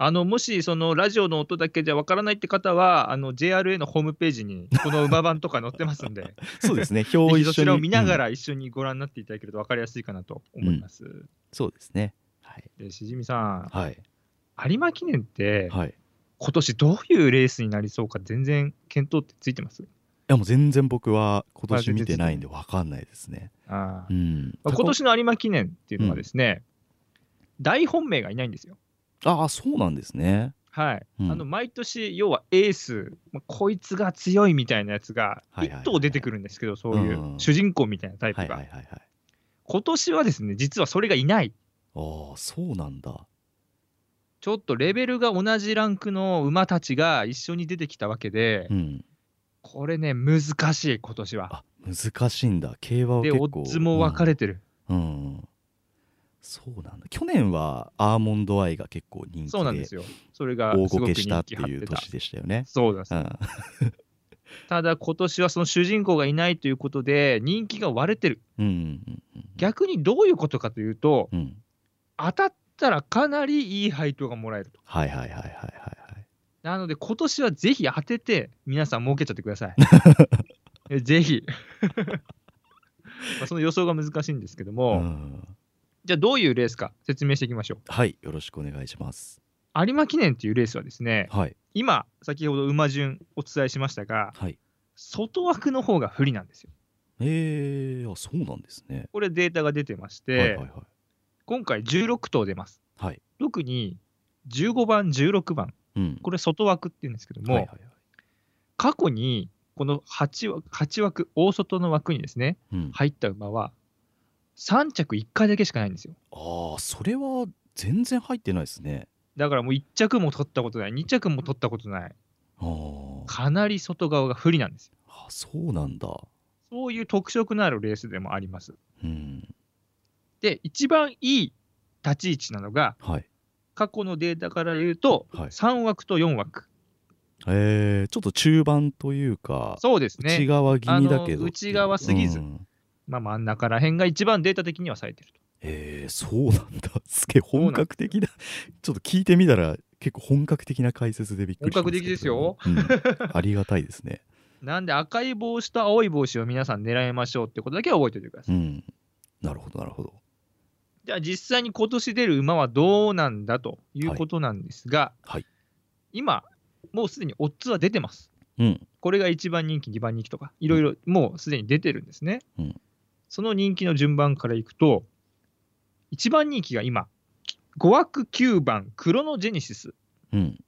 [0.00, 7.00] あのもしそのラジオの音だけじゃわからないって方は、あの JRA のホームページにこの馬版とか載ってますんで、 そうですね。
[7.12, 7.44] 表を一緒に。
[7.46, 8.18] そちらを見ながうん。
[8.20, 11.26] ら一緒にご覧になっていただけると分かりやすいかなと思います。
[11.52, 12.14] そうですね。
[12.42, 12.70] はい。
[12.78, 13.90] で、しじみさはい。
[13.90, 15.88] ん、有馬記念って、はい。
[15.90, 15.92] い
[16.38, 19.84] 今年どういうレースになりそうか、全然検討ってついてます？
[20.28, 23.50] やもう全然僕は今年見てないんで分かんないですね。
[23.66, 24.12] あー。
[24.12, 24.58] うん。
[24.62, 26.62] まあ今年の有馬記念っていうのはですね、
[27.60, 28.76] 大本命がいないんですよ。
[29.24, 30.54] ああそうなんですね。
[30.70, 31.32] はい、うん。
[31.32, 37.36] あの毎年、要はエース、まあこいつが強いみたいなやつがはいはいはい1頭出てくるんですけど、そういうん。
[37.36, 38.62] う主人公みたいなタイプが、
[39.64, 41.52] 今年はですね、実はそれがいない、
[41.94, 42.00] あ
[42.34, 43.26] あそうなんだ。
[44.40, 49.04] ちょっとレベルが同じランクの馬たちが一緒に出てきたわけで、うん
[49.70, 50.40] これね、難
[50.72, 51.48] しい、今年は。
[51.52, 55.48] あ難しいんだ競馬はで、結構オッズも分かれてる、うん、
[56.40, 60.02] そうなんだ去年はアーモンドアイが結構人気でそうなんですよ、
[60.32, 61.54] それが大すごけしたって。
[61.54, 62.64] いう年でしたよね。
[62.66, 63.38] そうですうん、
[64.68, 68.40] ただ、今年はその主人公がいないということで、人気が割れてる。
[68.58, 68.68] うんう
[69.10, 69.22] ん
[69.56, 71.56] 逆にどういうことかというと、うんうん
[72.20, 74.80] 当たったらかなりいい配当がもらえると。
[74.84, 75.97] はいはいはいはいはいはい。
[76.62, 79.74] なので、今年はぜひ当てて、皆さん儲けちゃってください。
[80.90, 81.44] え ぜひ。
[83.38, 85.56] まあその予想が難しいんですけども、うん
[86.04, 89.42] じゃあどういうレースか説明していきましょはいよろしくお願いします。
[89.76, 89.80] う。
[89.86, 94.58] 有馬記念というレースはですね、はい今、先ほど馬順お伝えしましたが、はい。
[94.96, 96.70] 外枠の方が不利なんですよ。
[97.20, 99.08] えー、あそうなんですね。
[99.12, 100.70] これデータが出てまして、はいはいはい。
[101.44, 102.80] 今回16頭出ます。
[102.96, 103.98] はい特に
[104.48, 106.18] 15番、16番、うん。
[106.22, 107.88] これ外枠っていうんですけども、はいはいはい。
[108.76, 113.72] 過去にこの8枠、8枠、大外の枠にですね、うん、入った馬は、
[114.56, 116.14] 3着1回だけしかないんですよ。
[116.32, 119.08] ああ、それは全然入ってないですね。
[119.36, 122.14] だからもう1着も取ったことない、2着も取ったことない、
[123.26, 124.94] かなり外側が不利なんですよ。
[125.06, 126.08] あ、そうなんだ。
[126.70, 128.74] そういう特色のあるレースでもあります。
[129.02, 129.54] うん。
[130.40, 131.52] で、一番いい
[132.04, 133.28] 立ち位置なのが、はい。
[133.78, 136.64] 過去のデータから言うと、はい3枠と4枠。
[137.46, 140.34] えー、ちょっと中盤というか、そうですね。
[140.34, 141.44] 内側気味だけど。
[141.44, 142.66] 内側すぎずうん
[143.06, 145.38] まあ、真ん中ら辺が一番データ的には冴えてると。
[145.62, 146.90] えー、そうなんだ。
[147.06, 148.28] すげえ本格的だ。
[148.82, 152.78] ちょっと聞いてみたら結構本格的な解説でびっくりしま本格的ですようん
[153.32, 154.22] ありがたいですね。
[154.60, 158.56] なんで赤い帽子と青い帽子を皆さん狙いましょうってことだけは覚えておいてください。
[158.56, 158.84] うん。
[159.40, 160.12] なるほど、なるほど。
[161.08, 165.46] じゃあ実際に今年出る馬はどうなんだということなんですが、はい
[166.12, 166.44] 今、
[166.92, 168.30] もうすでにオッズは出てます。
[168.58, 168.86] うん。
[169.00, 172.40] これが1番人気、2番人気とか、いろいろもうすでに出てるんですね。
[172.58, 172.80] うん
[173.30, 175.04] その人気の順番からいくと、
[176.12, 177.08] 1番人気が今、
[177.78, 179.94] 5枠9番、クロノジェニシス。
[180.32, 180.58] うん。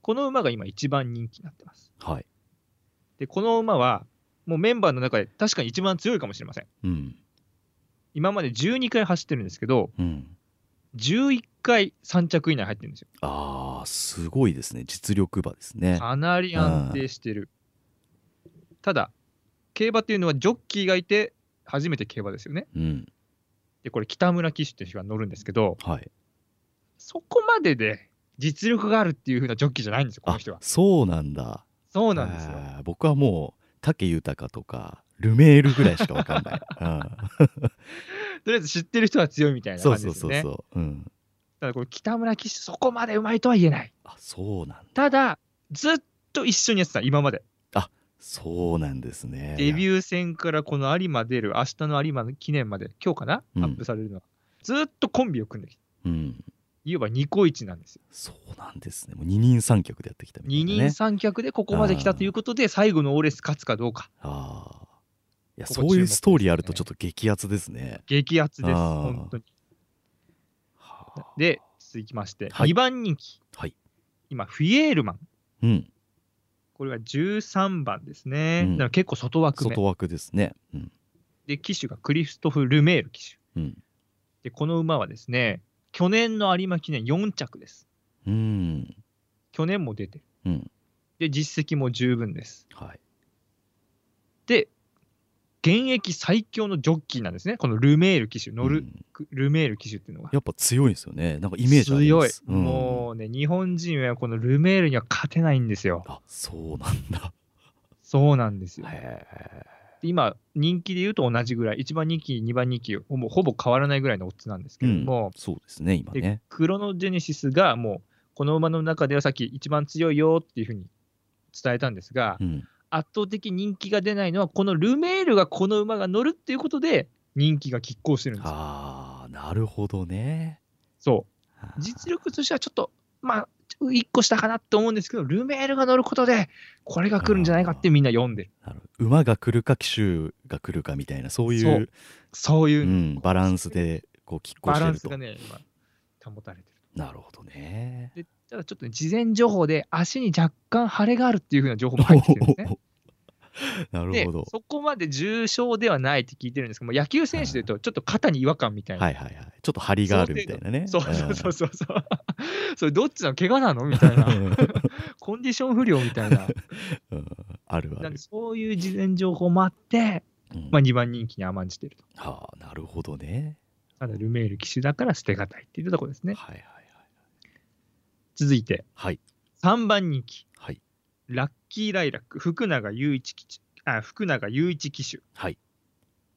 [0.00, 1.92] この馬が今1番人気になってます。
[2.00, 2.26] はい。
[3.18, 4.04] で、この馬は、
[4.46, 6.66] もうメンバーの中で確かに一番強いかもしれません。
[6.82, 7.16] うん。
[8.14, 10.26] 今まで12回走ってるんですけど、うん。
[10.96, 13.08] 11回3着以内入ってるんですよ。
[13.20, 14.84] ああ、すごいですね。
[14.86, 15.98] 実力馬ですね。
[15.98, 17.48] かなり安定してる。
[18.80, 19.10] ただ、
[19.74, 21.32] 競馬っていうのはジョッキーがいて
[21.64, 22.66] 初めて競馬ですよね。
[22.76, 23.12] うん。
[23.82, 26.10] で、これ北村騎手っていう人が乗るんですけど、はい。
[26.96, 30.60] そこまでで実力があるっていう風なジョッキーじゃないんですよ、この人はあ。
[30.62, 31.64] そうなんだ。
[31.90, 32.52] そうなんですよ。
[32.84, 36.60] 僕はもう、武豊とか、ルメールぐらいしかわかんない。
[38.44, 40.42] とりあえず知ってる人は強いみたいうん、なそう感じですよね。
[40.42, 40.80] そうそうそう。
[40.80, 41.12] うん。
[41.60, 43.92] ただこれ北村騎手そこまでうまいとは言えない。
[44.04, 44.84] あ、そうなんだ。
[44.94, 45.38] ただ、
[45.70, 45.96] ずっ
[46.32, 47.42] と一緒にやってた、今まで。
[48.26, 49.54] そうなんですね。
[49.58, 54.22] デビュー戦からこの有馬出る、明日の有馬の記念まで、今日かな、うんアップされるのは。
[54.62, 56.44] ずっとコンビを組んできて、うん。
[56.86, 58.02] いわばニコイチなんですよ。
[58.10, 59.14] そうなんですね。
[59.14, 60.88] もう二人三脚でやってきたみたい二な、ね。
[60.88, 64.88] 人三脚でここまで来たということで、最後のオーレス勝つかどうか、ああ。
[65.56, 68.02] いや、ここそういうストーリーあるとちょっと激アツですね。
[68.06, 69.44] 激アツです、本当に。
[70.76, 73.76] はあ、で、続きまして、はい2番人気、はい。
[74.30, 75.18] 今、フィエールマン。
[75.62, 75.90] うん。
[76.74, 78.64] これは13番ですね。
[78.66, 79.70] うんだから結構外枠目。
[79.70, 80.54] 外枠ですね。
[80.74, 80.92] うん。
[81.46, 83.38] で、騎手がクリストフ・ルメール騎手。
[83.56, 83.78] うん。
[84.42, 85.62] で、この馬はですね、
[85.92, 87.86] 去年の有馬記念4着です。
[88.26, 88.96] うん。
[89.52, 90.24] 去年も出てる。
[90.46, 90.70] うん。
[91.20, 92.66] で、実績も十分です。
[92.74, 93.00] はい。
[94.46, 94.68] で、
[95.64, 97.56] 現役最強のジョッキーなんですね。
[97.56, 100.30] このルメール騎手、乗る、うんルメール騎手っていうのが。
[100.32, 101.38] やっぱ強いんですよね。
[101.38, 102.44] なんかイメージあり強います。。
[102.46, 106.04] んもうね、日本人はこのルメールには勝てないんですよ。
[106.06, 107.32] あ、そうなんだ。
[108.02, 108.86] そうなんですよ。
[110.02, 114.88] 今、人気で言うと同じぐらい、1番人気、2番人気、ほぼほぼ変わらないぐらいのオッズなんですけえ。
[114.90, 115.30] うんれども、。
[115.36, 116.42] そうですね、今でね。
[116.48, 118.02] クロノジェネシスがもう、
[118.34, 120.84] この馬の中ではさっき一番強いよっていうふうに
[121.62, 122.64] 伝えたんですが、うん。
[122.96, 128.52] 圧倒的人気が出ないのは、このルメールがこの馬が乗るっていうことで、人気が拮抗してるんですよ。
[128.54, 130.60] ああ、なるほどね。
[131.00, 131.26] そ
[131.60, 131.80] う。
[131.80, 133.48] 実力としてはちょっと、まあ、
[133.80, 136.48] 1個下かなって思うんですけど、ルメールが乗ることで、
[136.84, 138.50] これが来るんじゃないかってみんな読んでる。
[138.98, 141.90] 馬が来るか騎手が来るかみたいなそういそうう
[142.32, 145.36] そういうう、ん、バランスでこう拮抗バしてるとランスがね、
[146.24, 146.74] 今、保たれてる。
[146.94, 152.78] なるほどねでただちょっとね、事前情報で足に若干腫れがあるっていうふうな情報も入ってるんですね。
[153.92, 159.04] なるでほどそこまで重症ではないって聞いてるんですけども、野球選手でいうと、ちょっと肩に違和感みたいな。
[159.04, 162.04] はいはいはいちょっと張りがあるみたいなねそうそうそうそうそう。
[162.76, 164.26] それどっちの怪我なのみたいな。
[165.20, 166.46] コンディション不良みたいな。
[167.10, 167.26] うんうん
[167.66, 170.22] あるあるなんで、そういう事前情報もあって、
[170.54, 172.04] うんまあ、2番人気に甘んじてると。
[172.16, 173.56] はあなるほどね
[173.98, 176.34] ただ、ルメール騎手だから捨てがたいっていうところですね。
[176.34, 176.73] はいはい
[178.34, 179.20] 続いて、はい
[179.62, 180.80] 3番人気、はい
[181.28, 183.62] ラッキーライラック、福永雄一騎手。
[183.84, 185.58] あ福永雄一騎手、はい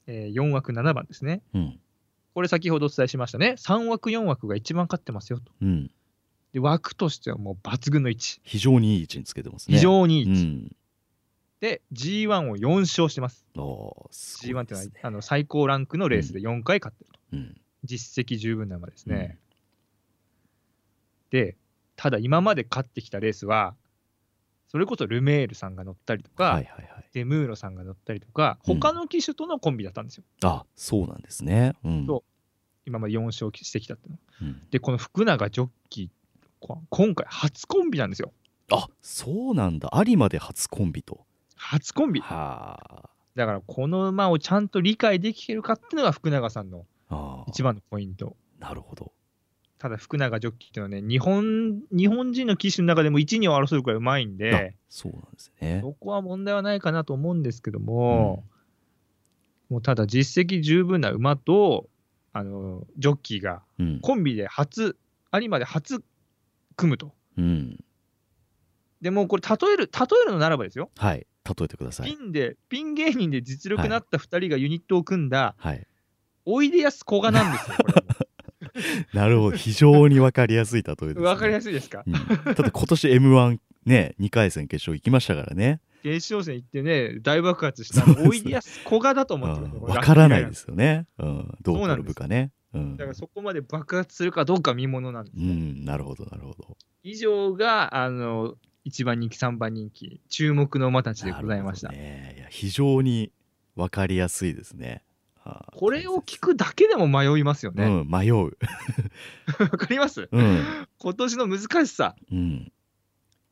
[0.08, 1.42] えー4枠7番ですね。
[1.54, 1.80] うん
[2.34, 3.56] これ先ほどお伝えしましたね。
[3.58, 5.52] 3枠、4枠が一番勝ってますよと。
[5.62, 5.92] うん
[6.54, 8.40] で枠としてはもう抜群の位置。
[8.44, 10.42] 非常にいい位置につけてますね非常にいい位置。
[10.42, 10.76] うん
[11.60, 13.44] で、G1 を4勝してます。
[13.56, 17.20] おーすご G1 っていうのは、あの最高ランクのレースで4回勝ってると。
[17.34, 19.40] うん実績十分な馬ですね。
[21.32, 21.58] で、
[21.98, 23.76] ただ今まで勝ってきたレースは、
[24.70, 27.10] それこそルメールさんが乗ったりとか、はいはいはい。
[27.14, 28.80] デムーロさんが乗ったりとか、うん。
[28.80, 30.24] 他の騎手とのコンビだったんですよ。
[30.44, 31.74] あそうなんですね。
[31.84, 32.06] うん。
[32.06, 32.24] そう。
[32.86, 34.18] 今まで4勝してきたっていうの。
[34.18, 34.22] は。
[34.42, 34.70] うん。
[34.70, 36.10] で、この福永ジョッキー
[36.60, 38.32] こ今回初コンビなんですよ。
[38.72, 39.90] あそうなんだ。
[40.06, 41.26] 有馬で初コンビと。
[41.56, 42.22] 初コンビ。
[42.22, 46.86] はだからこの馬をちゃんと理解できてるかっていうのが福永さんの
[47.48, 48.36] 一番のポイント。
[48.60, 49.12] なるほど
[49.80, 55.80] ただ福永ジョッキーっていうのはね、日本日本人の騎手の中でも1、2を争うくらいうまいんで、そうなんですね。
[55.84, 58.44] そこは問題はないかなと思うんですけども、
[59.70, 61.90] もうただ実績十分な馬と、
[62.34, 64.00] あのジョッキーがうん。
[64.02, 64.98] コンビで初、
[65.34, 66.04] 有馬で初
[66.76, 67.14] 組むと。
[67.38, 67.84] うん。
[69.02, 71.28] でもうこれ例える、例えるのならばですよ、はい。
[71.46, 72.10] 例えてください。
[72.10, 75.86] ピンで、ピン芸人で実力なった2人がユニットを組んだ、はい。
[76.46, 78.04] おいでやすこがなんですよ、これ
[79.14, 79.58] なるほど。
[79.58, 81.24] 非常に分かりやすい例えです、ね、う。
[81.24, 82.04] わかりやすすいですか？
[82.06, 82.14] い、うん、
[82.46, 85.80] だって今年 m 1ね2回戦決勝行きましたからね。
[86.04, 89.80] 決勝戦行ってね、大爆発したおい でやすこがだと思ってますうん。
[89.82, 92.12] これ分からないですよね、うん、どうなんです。
[92.12, 92.52] 転ぶかね。
[92.74, 92.98] うん。
[92.98, 95.54] だからそこまで爆発するかどうか見ものなんですうね。
[95.54, 95.86] ん。
[95.86, 96.78] なるほどなるほど。
[97.04, 101.90] 以上が、あの、1番人気、3番人気、注目の馬たちでございました。
[101.90, 103.32] ね、いや非常に
[103.76, 105.04] 分かりやすいですね
[105.76, 107.86] これを聞くだけでも迷いますよね。
[107.86, 108.36] うん迷う
[109.60, 110.28] わ、かります？
[110.32, 110.64] うん
[111.00, 112.16] 今年の難しさ。
[112.32, 112.72] うん、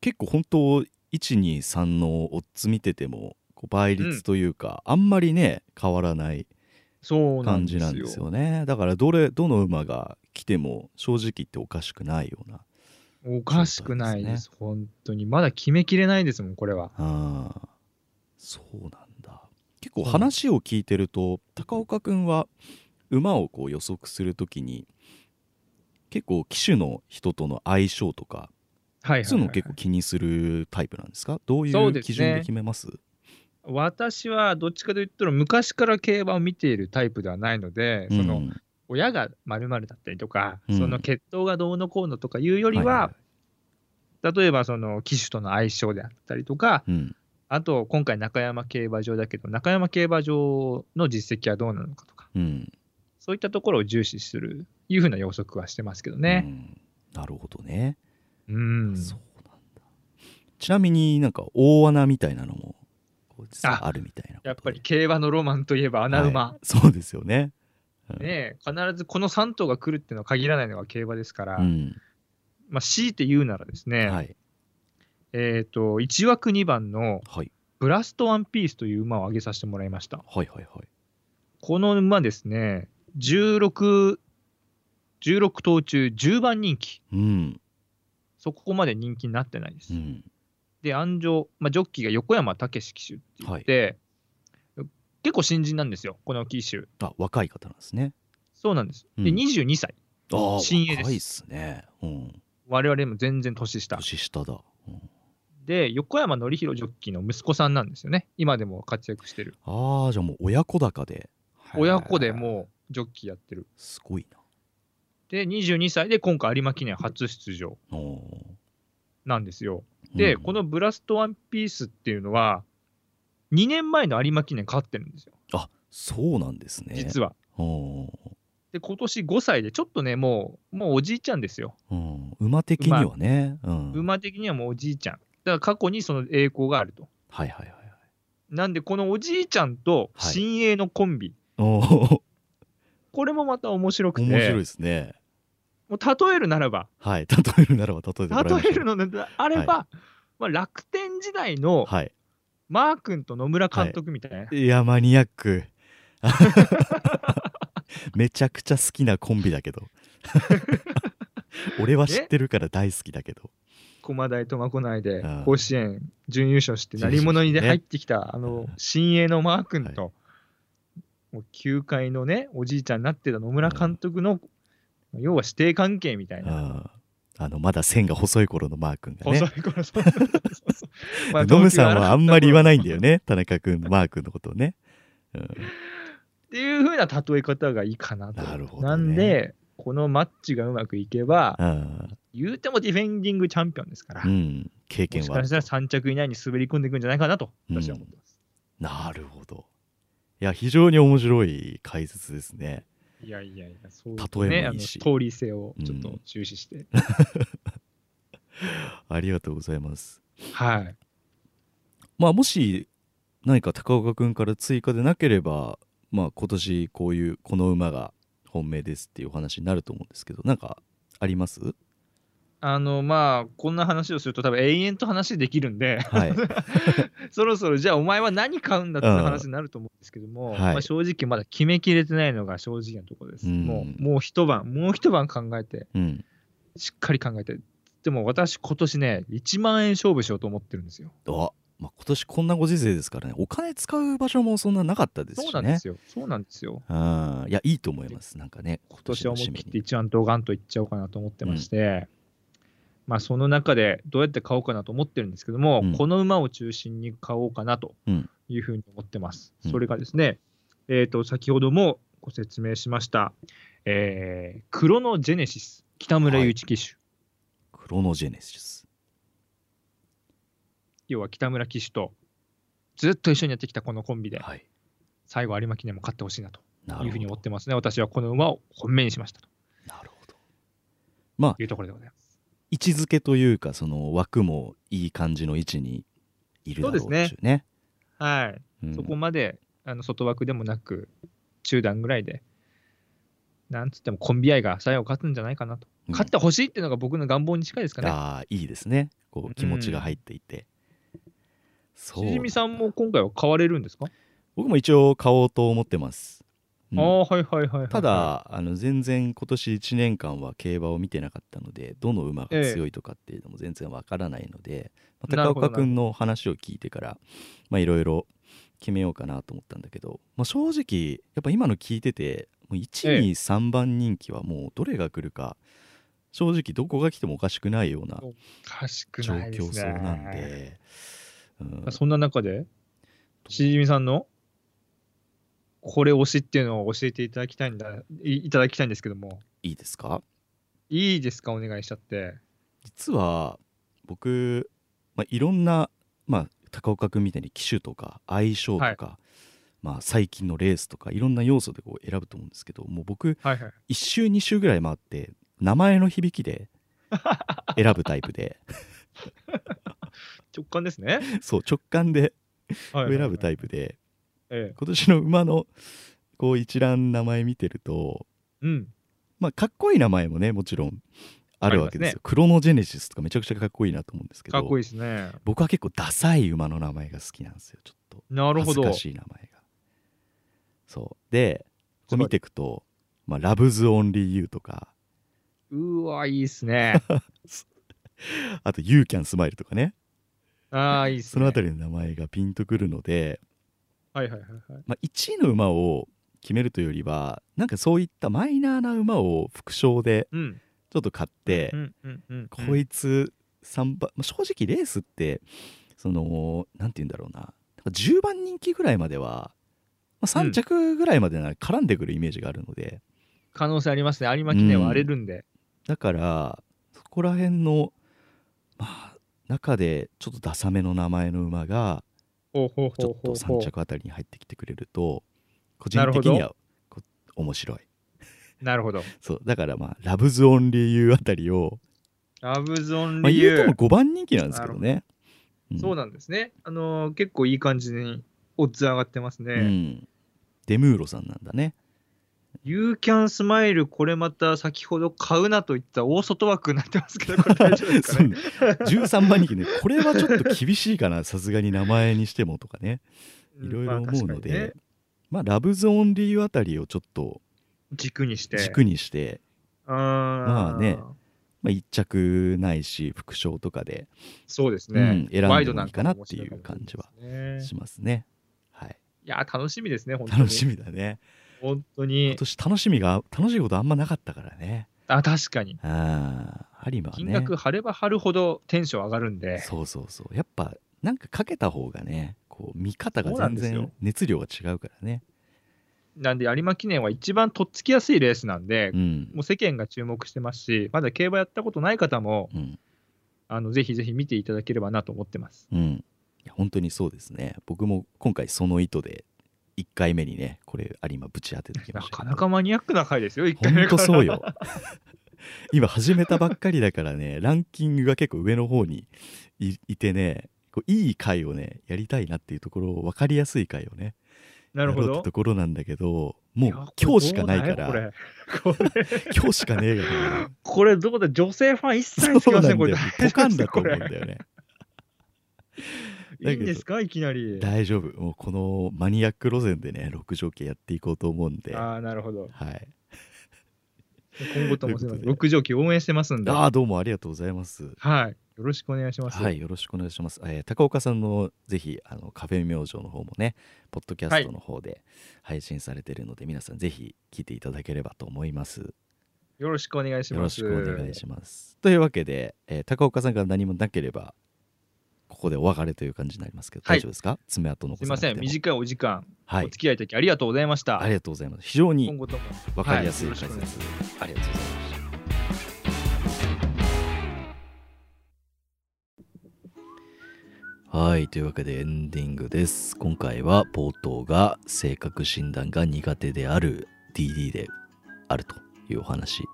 [0.00, 3.36] 結構本当123のオッズ見てても
[3.70, 6.46] 倍率というか、あんまりね変わらない
[7.44, 7.66] 感。
[7.66, 12.60] じなんですよねだからどれどの馬が来ても正直言っておかしくないような
[13.24, 14.50] おかしくないです。
[14.58, 15.26] 本当に。
[15.26, 16.90] まだ決めきれないですもん、これは。
[16.96, 17.68] あー
[18.38, 19.05] そうなんだ
[19.86, 22.48] 結構話を聞いてると高岡くんは
[23.08, 24.84] 馬をこう予測するときに
[26.10, 28.50] 結構騎手の人との相性とか
[29.04, 29.54] はいはい、そういうのはい。
[29.54, 31.40] 結構気にするタイプなんですか？
[31.46, 32.88] どういう基準で決めます？
[33.62, 40.78] 私はどっちかといったら昔から競馬を見ているタイプではないので、そのうん親が〇〇だったりとか、うん。
[40.78, 43.12] その血統がどうのこうのとかいうよりは、
[44.22, 47.16] 例えばその騎手との相性であったりとか、いうん
[47.48, 52.72] あと今回中山競馬場だけど、中山競馬場の実績はどうなのかとか、うん。
[53.20, 56.44] そういったところを重視する、いうふうな予測はしてますけどね。
[56.46, 56.80] うん。
[57.14, 57.96] なるほどね、
[58.48, 58.96] うん。
[58.96, 59.82] そうなんだ。
[60.58, 62.74] ちなみになんか大穴みたいなのも
[63.64, 66.48] ああるみたいなやっぱり競馬のロマンといえば穴馬。
[66.48, 66.58] はい。
[66.62, 67.52] そうですよね、
[68.10, 68.22] うん。
[68.22, 71.96] ねえ必ずこの3頭が来るっていうのは限らないのが競馬ですから、うん。
[72.68, 74.36] まあ、強いて言うならですね、はい
[75.38, 80.24] えっ、と、1枠2番のはいブラストワンピースという馬を挙げさせてもらいました。
[80.26, 80.88] はいはいはい
[81.60, 84.18] この馬ですね、16、
[85.22, 87.02] 16頭中10番人気。
[87.12, 87.60] うん
[88.38, 89.92] そこまで人気になってないです。
[89.92, 90.24] うん
[90.82, 93.98] で、安城、まあ、ジョッキーが横山武史騎手って言って、
[95.22, 96.84] 結構新人なんですよ、この騎手。
[97.00, 98.14] あ若い方なんですね
[98.54, 99.06] そうなんです。
[99.18, 99.94] で、うん22歳。
[100.60, 103.96] 新鋭です若いっすねうん我々も全然年下。
[103.96, 105.10] 年下だ、うん
[105.66, 108.26] で、横山典弘ジョッキーの息子さんなんですよね。
[108.38, 109.56] 今でも活躍してる。
[109.64, 111.28] ああじゃあもう親子高で
[111.74, 113.66] 親子でうもうジョッキーやってる。
[113.76, 114.38] すごいな
[115.28, 117.76] で、22歳で今回有馬記念初出場
[119.24, 119.82] なんですよ。
[120.14, 122.62] で、うんこのブラストワンピースっていうのは、
[123.52, 127.34] 2年前の有馬記念勝ってるんですよ、あそうなんですね実は。
[128.72, 131.74] で、今年5歳で、ちょっとね、もう、もうおじいちゃんですよ。
[131.90, 135.20] うん、馬的にはね、うん、馬的にはもうおじいちゃん。
[135.46, 137.08] だから過去にその栄光があると。
[137.30, 138.54] はいはいはいはい。
[138.54, 140.32] なんで、このおじいちゃんとはい。
[140.32, 142.20] 新鋭のコンビ、おー。
[143.12, 145.14] これもまた面白くて、面白いですね。
[145.88, 147.26] もう例えるならば、はい。
[147.26, 148.60] 例えるならば例えてもらいましょう。
[148.62, 149.86] 例えるのであれば、
[150.40, 152.10] まあ、楽天時代のはい。
[152.68, 154.66] マー君と野村監督みたいな、い。
[154.66, 155.62] やマニアック。
[158.16, 159.82] めちゃくちゃ好きなコンビだけど。
[161.80, 163.50] 俺は知ってるから大好きだけど
[164.06, 165.44] 駒大苫小牧でうん。
[165.44, 167.68] 甲子園準優勝して準優勝鳴り物入りでね。
[167.68, 168.42] 入ってきたあうん。
[168.42, 170.10] の新鋭のマー君と、は
[171.32, 174.40] もう球界のねおじいちゃんになってた野村監督の、
[175.14, 176.90] 要は師弟関係みたいな、
[177.38, 179.40] ああのまだ線が細い頃のマー君がね。
[179.40, 179.92] 細い頃そ
[181.32, 183.10] ノム さんはあんまり言わないんだよね。
[183.10, 184.74] ね田中君マー君のことをね、
[185.34, 185.46] うん、っ
[186.50, 188.42] ていう風な例え方がいいかなと。
[188.42, 188.88] なるほどね。
[188.88, 194.70] なんでこのマッチがうまくいけばあ言うてもディフェンディングチャンピオンですから、あうん。
[194.88, 197.50] 経も験はしかしたら3着以内に滑り込んでいくんじゃないかなと。
[197.70, 198.38] 私は思ってます。
[198.78, 199.64] なるほど。
[200.40, 202.84] いや非常に面白い解説ですね。
[203.22, 204.50] いやいやいや、そう例えもいいし。
[204.50, 206.84] ね、あのストーリー性をちょっとうん重視して。
[209.08, 210.20] ありがとうございます。
[210.52, 210.94] はい。
[212.18, 212.88] まあもし
[213.44, 215.78] 何か高岡君から追加でなければ
[216.10, 218.12] まあ今年こういうこの馬が
[218.56, 220.82] 本命ですっていうお話になると思うんですけどなんか
[221.18, 221.60] あります？
[222.60, 226.34] あのまあこんな話をすると多分永遠と話できるんではい。
[227.30, 233.46] そろそろじゃあお前は何買うんだって話になると思うんですけども、はいまあ、正直まだ決めきれてないのが正直なところです。
[233.46, 236.24] うんもうもう一晩、もう一晩考えて、うん。
[236.76, 237.58] しっかり考えて、
[238.02, 241.10] でも私、今年ね、1万円勝負しようと思ってるんですよ。
[241.26, 245.50] あ、まあ、今年こんなご時世ですからね、お金使う場所もそんななかったですしね。
[245.52, 245.96] そうなんですよ。
[246.06, 246.82] そうなんですよ。
[246.88, 247.46] うん。
[247.48, 248.38] いや、いいと思います。
[248.38, 252.08] なんかね、今年は思い切って一番ドガンといっちゃおうかなと思ってまして、
[253.06, 259.52] まあその中でどうやって買おうかなと思ってるんですけども、うんこの馬を中心に買おうかなとうんいうふうに思ってます。
[259.64, 260.38] うんそれがですね、
[260.88, 263.32] えっ、と、先ほどもご説明しました、
[263.84, 266.96] えークロノジェネシス、北村雄一騎手、
[267.72, 268.75] クロノジェネシス。
[271.08, 272.12] 要は北村騎手と
[272.96, 274.64] ずっと一緒にやってきたこのコンビで、はい。
[275.26, 276.60] 最後有馬記念も勝ってほしいなと
[277.04, 277.40] いうふうに思っ。
[277.40, 277.74] てますね。
[277.74, 279.48] 私はこの馬を本命にしましたと
[279.86, 280.34] なるほど。
[281.38, 282.40] まあ、いうところでございます。
[282.70, 286.04] 位置づけというか、その枠もいい感じの位置に
[286.64, 287.64] いるだろうっていうそうね。
[288.18, 288.62] はい。
[288.86, 291.08] うんそこまであの外枠でもなく、
[291.62, 292.42] 中段ぐらいで、
[293.70, 295.86] なんつってもコンビ愛が最後勝つんじゃないかなと。
[295.86, 298.08] うん勝ってほしいっていうのが僕の願望に近いですかね。
[298.08, 299.10] ああ、いいですね。
[299.30, 300.58] こう、気持ちが入っていて。
[300.58, 300.75] そう。
[301.96, 304.06] しじみさんも今回は買われるんですか、
[304.54, 306.40] 僕も一応買おうと思ってます。
[306.40, 306.46] うん
[306.94, 307.88] ああ、はいはいはいはい。
[307.88, 317.18] た、だあの全然今年1年間は競馬を見てなかったのでどの馬が強いとかっていうのも全然わからないので、まあなるほど高岡君の話を聞いてから
[317.70, 318.26] まあいろいろ
[318.78, 325.56] 決めようかなと思ったんだけど、まあ、正直やっぱ今の聞いててもう1、ええ2、3番人気はもうどれが来るか
[326.30, 328.20] 正直どこが来てもおかしくないような
[329.22, 329.34] 状。
[329.34, 330.78] 況そうなんで、
[331.60, 331.92] うん。
[331.92, 332.66] そんな中で、
[333.48, 334.26] しじみさんの
[335.80, 340.22] これ推しっていうのを教えていただきたいんだいいただきたいんですけども、いいですか？
[340.88, 342.34] いいですか、お願いしちゃって。
[342.84, 343.58] 実は
[344.04, 344.70] 僕、
[345.14, 345.90] まあ、いろんな、
[346.26, 349.18] まあ、高岡君みたいに機種とか相性とか、
[349.82, 353.72] まあ、最近のレースとかいろんな要素でこう選ぶと思うんですけどもう僕はいはい。
[353.90, 356.68] 1周2周ぐらい回って名前の響きで
[357.76, 358.60] 選ぶタイプで
[360.56, 361.20] 直感ですね。
[361.42, 362.32] そう直感で
[362.92, 363.98] はい選ぶタイイプで
[364.48, 364.56] プ。
[364.56, 364.74] ええ。
[364.76, 365.66] 今年の馬の
[366.36, 368.26] こう一覧名前見てると、
[368.62, 368.88] うん。
[369.38, 370.98] まあ、かっこいい名前もねもちろん
[371.60, 375.30] あるわけですよありますクロノジェネシスとかめちゃくちゃかっこいいなと思うんですけどかっこいいですね。
[375.44, 378.82] 僕は結構ダサい馬の名前が好きなんですよちょっとなるほど。
[378.82, 379.58] 恥ずかしい名前が
[380.86, 381.66] そうで
[382.06, 382.84] こう見ていくと
[383.26, 384.88] 「まあ、ラブズ・オンリー・ユー」とか
[385.70, 387.02] うわ、いいっすね。
[388.62, 389.94] あと「ユー・キャン・スマイル」とかね
[390.76, 391.22] ああ、いいね。
[391.22, 393.40] そのあたりの名前がピンとくるので、
[394.12, 394.82] はいはいはいはい。
[394.86, 396.08] まあ、1位の馬を
[396.40, 400.60] 決めるというよりはなんかそういったマイナーな馬を副賞でうん。
[400.90, 402.48] ちょっと買って、うんうんうん。
[402.48, 403.32] こいつ
[403.64, 405.42] 3番、まあ、正直レースって
[405.96, 409.52] そのなんて言うんだろうななんか10番人気ぐらいまでは、
[410.20, 413.02] まあ、3着ぐらいまでなら絡んでくるイメージがあるので、
[413.52, 414.30] 可能性ありますね。
[414.34, 415.44] 有馬記念は荒れるんで。
[415.86, 416.62] だから
[416.92, 417.92] そこら辺の
[418.78, 419.15] まあ
[419.48, 422.02] 中でちょっとダサめの名前の馬が
[422.52, 425.22] ちょっとほうほうほ3着あたりに入ってきてくれると
[425.78, 426.54] 個人的には
[427.36, 428.64] 面白いう。
[428.64, 429.02] なるほど。
[429.20, 431.78] そうだからまあラブズオンリーユーあたりを、
[432.40, 433.88] ラブゾンまあ、リユー言うても。
[433.88, 435.04] 5番人気なんですけどね
[435.70, 436.52] うんそうなんですね。
[436.64, 438.22] あのー結構いい感じに
[438.56, 439.54] オッズ上がってますね。
[439.54, 440.08] うん、
[440.66, 441.74] デムーロさんなんだね
[442.64, 448.36] ユーキャンスマイル、これまた先ほど買うなといった大外枠になってますけど、これ大丈夫ですかね？
[448.84, 449.66] 13番人気ね。
[449.80, 453.00] これはちょっと厳しいかなさすがに名前にしてもとかね。
[453.60, 454.72] いろいろ思うので、まあね。
[455.30, 457.40] まあラブズオンリーあたりをちょっと
[457.92, 458.58] 軸にして。
[458.58, 459.40] 軸にして、
[459.86, 460.98] まあね。
[461.62, 464.06] まあ、1着ないし副賞とかで。
[464.46, 465.00] そうですね。
[465.00, 467.06] うん選んでもいいかなっていう感じは
[467.60, 468.24] しますね、
[468.70, 468.96] はい。
[469.24, 470.38] いやー、楽しみですね、本当に。
[470.40, 471.18] 楽しみだね
[471.66, 472.36] 本当今に。
[472.36, 474.88] 年楽しみが楽しいことあんまなかったからね。
[475.08, 475.78] あ、確かに。
[475.82, 477.24] ああ有馬はね。
[477.24, 479.58] 金額張れば張るほどテンション上がるんで。
[479.60, 480.34] そうそうそう。
[480.34, 485.22] やっぱなんかかけた方がねこう見方が全然熱量が違うからね。
[486.16, 489.30] なんで有馬記念は一番とっつきやすいレースなんで、うん。
[489.34, 492.78] もう世間が注目してますし、まだ競馬やったことない方も、うん。
[493.48, 495.68] あのぜひぜひ見ていただければなと思ってます。
[495.70, 495.78] うん。
[495.78, 496.04] い
[496.44, 497.56] や本当にそうですね。
[497.66, 499.24] 僕も今回その意図で
[499.78, 503.98] 1回目にねこれ有馬ぶち当ててきまなしたかなかマニアックな回ですよ、1回本目から。
[503.98, 504.42] 当そうよ。
[505.72, 509.06] 今始めたばっかりだからねランキングが結構上の方に
[509.58, 514.14] いいてねこういい回をねやりたいなっていうところを分かりやすい回をね
[514.74, 515.14] なるほど。
[515.14, 515.32] ってと。
[515.32, 516.70] ころなんだけどもう
[517.00, 517.86] 今日しかないから。
[517.86, 518.12] これ、
[518.62, 522.94] これ、今日しかねえからこれどこだ女性ファン一切つきません、これ。
[522.94, 524.38] ポカンだと思うんこだよね。
[524.38, 524.46] れ
[526.40, 527.00] いいんですか？
[527.00, 527.60] いきなり。
[527.60, 532.46] 大丈夫もうこのマニアック路線でね六条家やっていこうと思うんではああ、なるほど。
[532.46, 532.50] い
[534.54, 536.50] 今後とも六条記応援してますんで。
[536.50, 538.36] ああどうもありがとうございますはい。
[538.58, 539.42] よろしくお願いします。
[539.42, 540.40] はい、よろしくお願いします。
[540.44, 543.54] えー高岡さんのぜひあのカフェ明星の方もね、
[543.90, 545.02] ポッドキャストの方で
[545.42, 548.94] 配信されているので、皆さんぜひ聞いていただければと思います。
[549.58, 550.56] よろしくお願いしよろます。
[550.56, 551.76] しくお願いします。
[551.80, 554.34] というわけで、えー高岡さんから何もなければ、
[555.36, 557.38] ここでお別れという感じになりますけど、はい大丈夫ですか？
[557.46, 558.40] 爪痕残すみません。
[558.40, 559.82] 短いお時間、はいお付。
[559.82, 561.02] き合いいただきありがとうございました。
[561.02, 561.68] ありがとうございます。
[561.68, 562.42] 非常に今後とも。
[562.74, 564.90] わかりやすいはい解説、よろしくお願いしありがとうございまし
[570.90, 570.98] た。
[570.98, 572.96] はい、というわけでエンディングです。
[572.96, 577.68] 今回は冒頭が性格診断が苦手である DD で
[578.28, 578.56] あると
[578.88, 579.44] いうお話。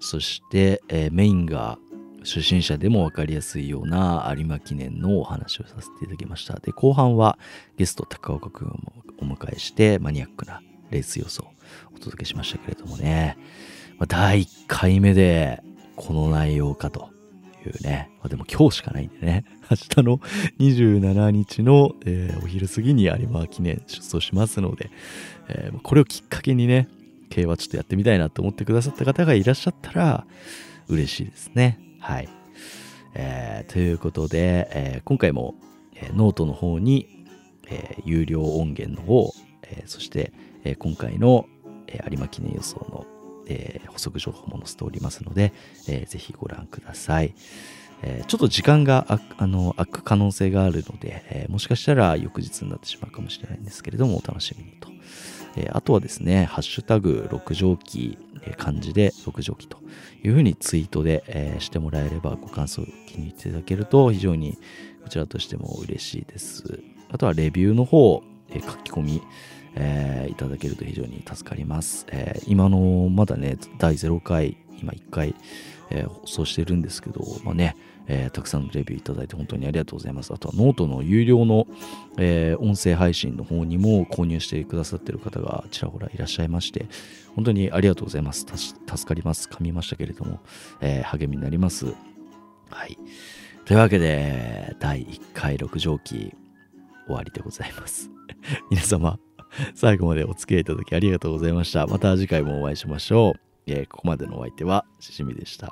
[0.00, 1.78] そして、えーメインが
[2.24, 6.58] 初心者でも分かりやすいような有馬記念のお話をさせていただきました。
[6.58, 7.38] で、後半は
[7.76, 8.74] ゲスト高岡くんを
[9.18, 10.60] お迎えしてマニアックな
[10.90, 11.48] レース予想を
[11.94, 13.36] お届けしましたけれどもね、
[13.98, 15.62] まあ、第1回目で
[15.96, 17.10] この内容かと
[17.64, 20.18] いうね、まあ、でも今日しかないんでね、 明日の
[20.58, 24.90] 27日の、えーお昼過ぎに有馬記念出走しますので、
[25.48, 26.88] えーこれをきっかけにね、
[27.30, 30.26] 競馬ちょっとやってみたいなと思ってくださった方がいらっしゃったら
[30.88, 31.78] 嬉しいですね。
[32.04, 32.28] はい。
[33.14, 35.54] えーということで、えー今回も、
[35.94, 37.24] えーノートの方に、
[37.66, 39.32] えー有料音源の方、
[39.62, 40.32] えーそして、
[40.64, 41.46] えー今回の、
[41.86, 43.06] えー有馬記念予想の、
[43.46, 45.54] えー補足情報も載せておりますので、
[45.88, 47.34] えーぜひご覧ください。
[48.02, 54.90] えーちょっと時間が空くあの空く可能性があるので、えーもしかしたら翌日になってしまうかもしれないんですけれども、お楽しみにと。
[55.56, 59.78] えあとはですね、ハッシュタグ6畳記、えー漢字で6畳記と
[60.22, 64.58] いうふうにツイートで、えしてもらえればご感想を気に入っていただけると非常に
[65.02, 66.80] こちらとしても嬉しいです。
[67.10, 69.22] あとはレビューの方、え書き込み、
[69.76, 72.06] えーいただけると非常に助かります。
[72.10, 75.34] えー今のまだね、第0回、今1回、
[75.90, 77.76] えー放送してるんですけど、まあね、
[78.06, 80.32] えーたくさんのレビューいただいて本当にありがとうございます。
[80.32, 81.66] あとはノートの有料の、
[82.18, 86.86] えー音声配信の方にも購入してくださってる方がちらほらいらっしゃいまして、
[87.34, 88.46] 本当にありがとうございます。
[88.54, 89.48] 助かります。
[89.48, 90.40] 噛みましたけれども、
[90.80, 91.86] えー励みになります。
[92.70, 92.98] はい。
[93.64, 96.34] というわけで、第1回6畳期
[97.06, 98.10] 終わりでございます。
[98.70, 99.18] 皆様、
[99.74, 101.86] 最後までお付き合いいただきありがとうございました。
[101.86, 103.40] また次回もお会いしましょう。
[103.66, 105.70] えーここまでのお相手はしじみでした。